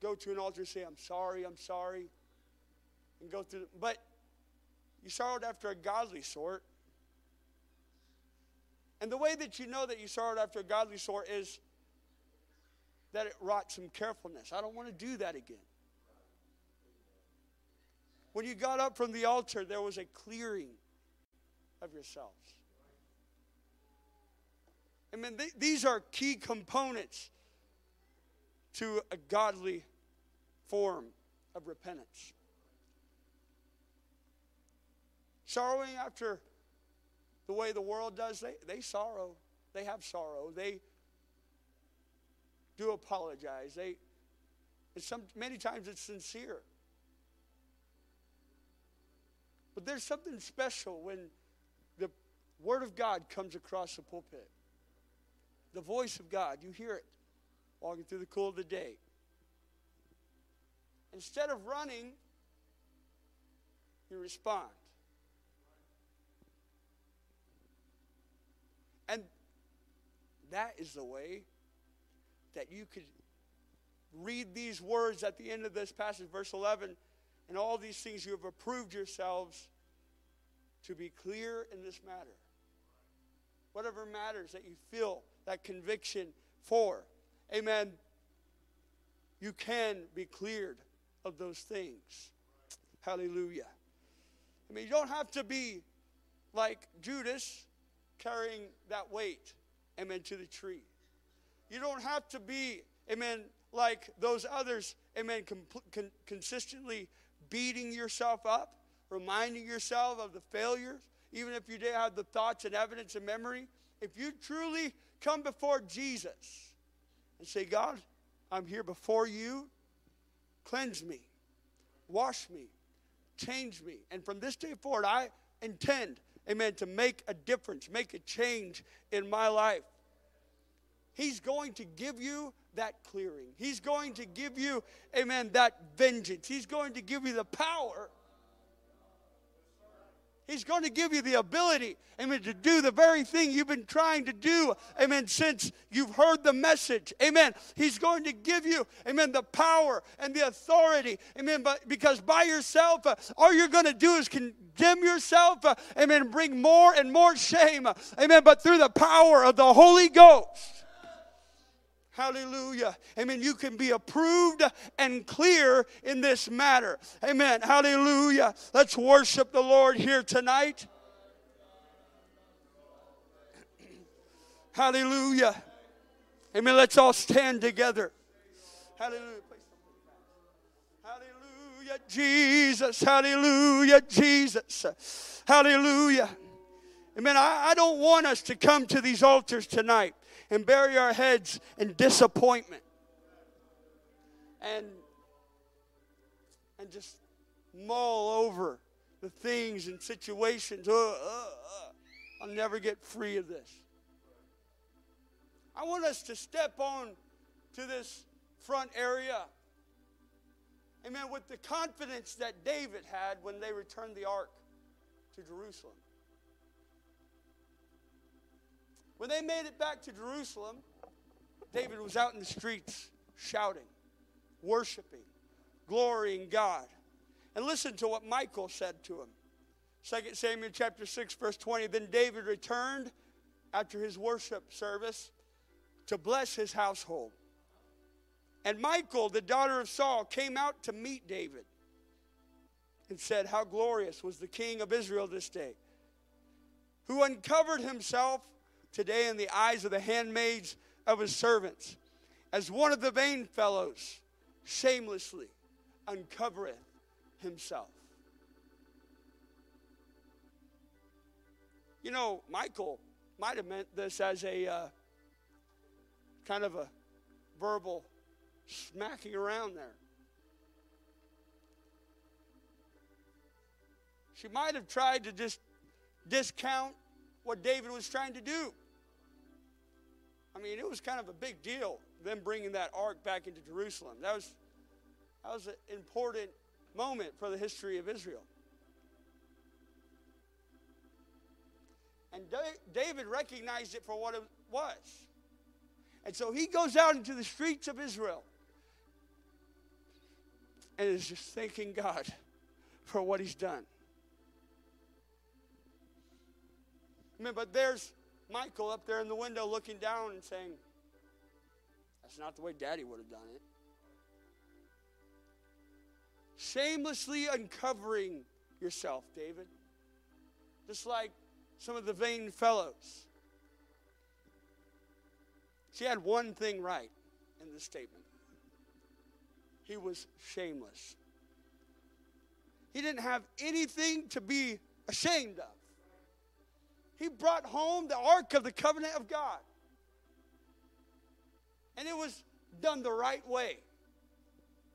[0.00, 2.06] go to an altar and say, I'm sorry, I'm sorry,
[3.22, 3.66] and go through.
[3.80, 3.96] But
[5.02, 6.62] you sorrowed after a godly sort.
[9.00, 11.58] And the way that you know that you sorrowed after a godly sort is
[13.12, 14.52] that it wrought some carefulness.
[14.52, 15.56] I don't want to do that again.
[18.32, 20.70] When you got up from the altar, there was a clearing
[21.82, 22.54] of yourselves.
[25.12, 27.30] I mean, th- these are key components
[28.74, 29.84] to a godly
[30.68, 31.06] form
[31.54, 32.32] of repentance.
[35.52, 36.40] Sorrowing after
[37.46, 39.32] the way the world does, they, they sorrow.
[39.74, 40.50] They have sorrow.
[40.56, 40.78] They
[42.78, 43.74] do apologize.
[43.74, 43.96] They,
[44.94, 46.62] and some, many times it's sincere.
[49.74, 51.18] But there's something special when
[51.98, 52.08] the
[52.62, 54.48] Word of God comes across the pulpit.
[55.74, 57.04] The voice of God, you hear it
[57.82, 58.94] walking through the cool of the day.
[61.12, 62.12] Instead of running,
[64.10, 64.70] you respond.
[69.12, 69.22] And
[70.52, 71.42] that is the way
[72.54, 73.04] that you could
[74.22, 76.94] read these words at the end of this passage, verse 11,
[77.48, 79.68] and all these things you have approved yourselves
[80.86, 82.36] to be clear in this matter.
[83.72, 86.28] Whatever matters that you feel that conviction
[86.62, 87.04] for,
[87.54, 87.90] amen,
[89.40, 90.78] you can be cleared
[91.24, 92.30] of those things.
[93.00, 93.66] Hallelujah.
[94.68, 95.82] I mean, you don't have to be
[96.52, 97.64] like Judas
[98.18, 99.52] carrying that weight,
[100.02, 100.82] amen, to the tree.
[101.70, 107.08] You don't have to be, amen, like those others, amen, con- consistently
[107.48, 108.74] beating yourself up,
[109.08, 111.00] reminding yourself of the failures,
[111.32, 113.68] even if you did have the thoughts and evidence and memory.
[114.00, 116.72] If you truly come before Jesus
[117.38, 117.98] and say, God,
[118.50, 119.68] I'm here before you,
[120.64, 121.20] cleanse me,
[122.08, 122.66] wash me,
[123.38, 123.98] change me.
[124.10, 125.30] And from this day forward, I
[125.62, 129.82] intend amen, to make a difference, make a change in my life.
[131.14, 133.52] He's going to give you that clearing.
[133.58, 134.82] He's going to give you,
[135.16, 136.48] amen, that vengeance.
[136.48, 138.10] He's going to give you the power
[140.48, 143.86] He's going to give you the ability, amen, to do the very thing you've been
[143.86, 147.54] trying to do, amen, since you've heard the message, amen.
[147.76, 152.42] He's going to give you, amen, the power and the authority, amen, but because by
[152.42, 157.12] yourself, uh, all you're going to do is condemn yourself, uh, amen, bring more and
[157.12, 160.48] more shame, uh, amen, but through the power of the Holy Ghost,
[162.12, 162.94] Hallelujah.
[163.18, 163.40] Amen.
[163.40, 164.62] You can be approved
[164.98, 166.98] and clear in this matter.
[167.24, 167.62] Amen.
[167.62, 168.54] Hallelujah.
[168.74, 170.86] Let's worship the Lord here tonight.
[174.72, 175.62] Hallelujah.
[176.54, 176.76] Amen.
[176.76, 178.12] Let's all stand together.
[178.98, 179.40] Hallelujah.
[181.02, 183.00] Hallelujah, Jesus.
[183.00, 185.42] Hallelujah, Jesus.
[185.46, 186.28] Hallelujah.
[187.18, 187.38] Amen.
[187.38, 190.14] I, I don't want us to come to these altars tonight
[190.52, 192.82] and bury our heads in disappointment
[194.60, 194.86] and
[196.78, 197.16] and just
[197.74, 198.78] mull over
[199.22, 200.86] the things and situations.
[200.88, 202.42] Uh, uh, uh.
[202.42, 203.70] I'll never get free of this.
[205.74, 207.10] I want us to step on
[207.74, 208.24] to this
[208.66, 209.42] front area.
[211.06, 211.30] Amen.
[211.30, 214.50] With the confidence that David had when they returned the ark
[215.36, 215.94] to Jerusalem.
[219.22, 220.78] When they made it back to Jerusalem,
[221.72, 223.86] David was out in the streets shouting,
[224.62, 225.22] worshiping,
[225.86, 226.86] glorying God.
[227.54, 229.28] And listen to what Michal said to him.
[230.02, 231.86] 2 Samuel chapter 6, verse 20.
[231.86, 233.12] Then David returned
[233.72, 235.30] after his worship service
[236.08, 237.30] to bless his household.
[238.64, 241.66] And Michal, the daughter of Saul, came out to meet David
[243.08, 245.74] and said, How glorious was the king of Israel this day,
[247.06, 248.40] who uncovered himself
[248.92, 250.76] today in the eyes of the handmaids
[251.06, 251.96] of his servants,
[252.52, 254.20] as one of the vain fellows
[254.64, 255.48] shamelessly
[256.06, 256.74] uncovereth
[257.40, 257.88] himself.
[262.02, 262.98] You know, Michal
[263.38, 264.86] might have meant this as a uh,
[266.44, 266.88] kind of a
[267.60, 268.04] verbal
[268.66, 269.94] smacking around there.
[274.34, 275.60] She might have tried to just
[276.28, 276.94] discount
[277.44, 278.72] what David was trying to do.
[280.54, 283.60] I mean, it was kind of a big deal, them bringing that ark back into
[283.60, 284.16] Jerusalem.
[284.20, 284.54] That was,
[285.42, 286.50] that was an important
[286.96, 288.42] moment for the history of Israel.
[292.32, 292.44] And
[292.94, 295.24] David recognized it for what it was.
[296.24, 298.42] And so he goes out into the streets of Israel
[300.98, 302.26] and is just thanking God
[303.04, 303.84] for what he's done.
[307.38, 308.12] I mean, but there's
[308.52, 310.72] Michal up there in the window looking down and saying,
[312.22, 313.62] That's not the way daddy would have done it.
[316.56, 318.42] Shamelessly uncovering
[318.80, 319.66] yourself, David.
[320.86, 321.32] Just like
[321.78, 323.26] some of the vain fellows.
[325.92, 327.10] She had one thing right
[327.60, 328.22] in this statement
[329.92, 331.16] he was shameless.
[332.92, 334.78] He didn't have anything to be
[335.08, 335.74] ashamed of.
[337.22, 339.60] He brought home the Ark of the Covenant of God.
[341.96, 342.42] And it was
[342.80, 343.76] done the right way.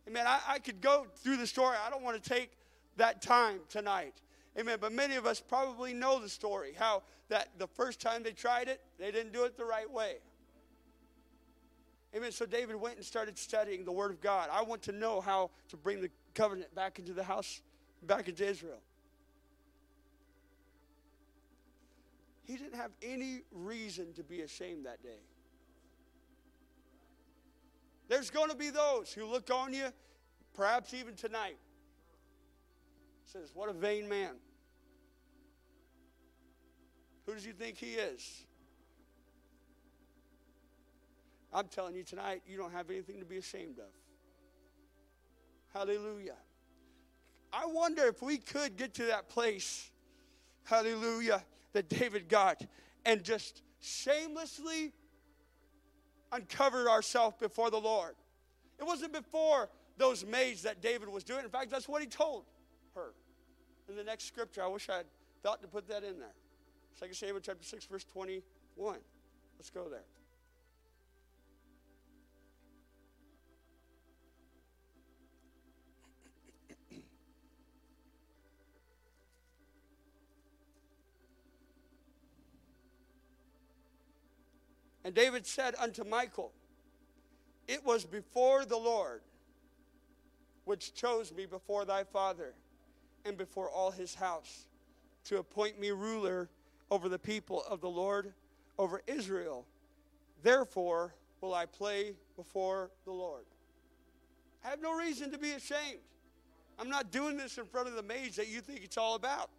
[0.09, 0.25] Amen.
[0.28, 1.78] I, I could go through the story.
[1.86, 2.51] I don't want to take
[2.97, 4.13] that time tonight.
[4.59, 4.78] Amen.
[4.82, 8.67] But many of us probably know the story how that the first time they tried
[8.67, 10.15] it, they didn't do it the right way.
[12.13, 12.34] Amen.
[12.34, 14.49] So David went and started studying the Word of God.
[14.51, 17.61] I want to know how to bring the covenant back into the house,
[18.03, 18.82] back into Israel.
[22.47, 25.19] He didn't have any reason to be ashamed that day.
[28.07, 29.87] There's going to be those who look on you,
[30.53, 31.57] perhaps even tonight,
[33.25, 34.35] says, What a vain man.
[37.25, 38.45] Who does he think he is?
[41.53, 43.91] I'm telling you tonight, you don't have anything to be ashamed of.
[45.73, 46.37] Hallelujah.
[47.51, 49.91] I wonder if we could get to that place,
[50.63, 51.43] hallelujah,
[51.78, 52.65] that David got
[53.05, 54.91] and just shamelessly
[56.32, 58.15] uncovered ourselves before the Lord.
[58.80, 61.43] It wasn't before those maids that David was doing.
[61.43, 62.45] In fact, that's what he told
[62.95, 63.13] her
[63.88, 64.63] in the next scripture.
[64.63, 65.05] I wish I had
[65.43, 66.34] thought to put that in there.
[66.99, 68.97] 2 Samuel chapter 6, verse 21.
[69.59, 70.01] Let's go there.
[85.07, 86.51] And David said unto Michal,
[87.65, 89.21] It was before the Lord
[90.65, 92.53] which chose me before thy father
[93.23, 94.65] and before all his house
[95.23, 96.49] to appoint me ruler
[96.91, 98.33] over the people of the Lord,
[98.77, 99.65] over Israel.
[100.43, 103.45] Therefore will I play before the Lord.
[104.65, 106.01] I have no reason to be ashamed.
[106.77, 109.51] I'm not doing this in front of the maids that you think it's all about.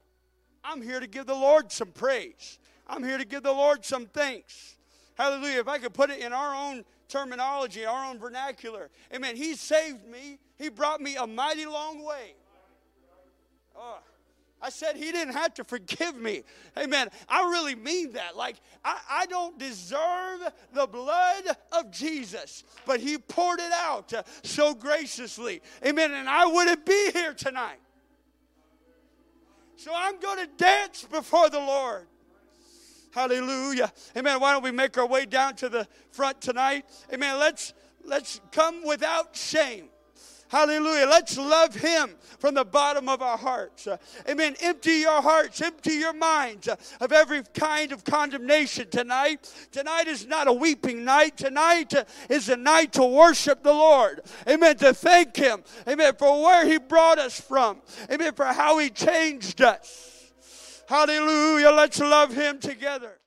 [0.63, 2.59] I'm here to give the Lord some praise.
[2.87, 4.75] I'm here to give the Lord some thanks.
[5.19, 5.59] Hallelujah.
[5.59, 8.89] If I could put it in our own terminology, our own vernacular.
[9.13, 9.35] Amen.
[9.35, 10.39] He saved me.
[10.57, 12.35] He brought me a mighty long way.
[13.77, 13.99] Oh,
[14.63, 16.43] I said he didn't have to forgive me.
[16.77, 17.09] Amen.
[17.29, 18.37] I really mean that.
[18.37, 24.23] Like, I, I don't deserve the blood of Jesus, but he poured it out uh,
[24.43, 25.63] so graciously.
[25.85, 26.13] Amen.
[26.13, 27.79] And I wouldn't be here tonight.
[29.77, 32.07] So I'm going to dance before the Lord.
[33.19, 33.93] Hallelujah.
[34.17, 34.39] Amen.
[34.39, 36.85] Why don't we make our way down to the front tonight?
[37.13, 37.37] Amen.
[37.41, 39.89] Let's let's come without shame.
[40.47, 41.05] Hallelujah.
[41.07, 43.89] Let's love Him from the bottom of our hearts.
[43.89, 43.97] Uh,
[44.29, 44.55] amen.
[44.61, 49.53] Empty your hearts, empty your minds uh, of every kind of condemnation tonight.
[49.73, 51.37] Tonight is not a weeping night.
[51.37, 54.21] Tonight uh, is a night to worship the Lord.
[54.49, 54.77] Amen.
[54.77, 55.65] To thank Him.
[55.89, 56.13] Amen.
[56.17, 57.79] For where He brought us from.
[58.13, 58.33] Amen.
[58.35, 60.18] For how He changed us.
[60.89, 61.71] Hallelujah.
[61.71, 63.18] Let's love him together.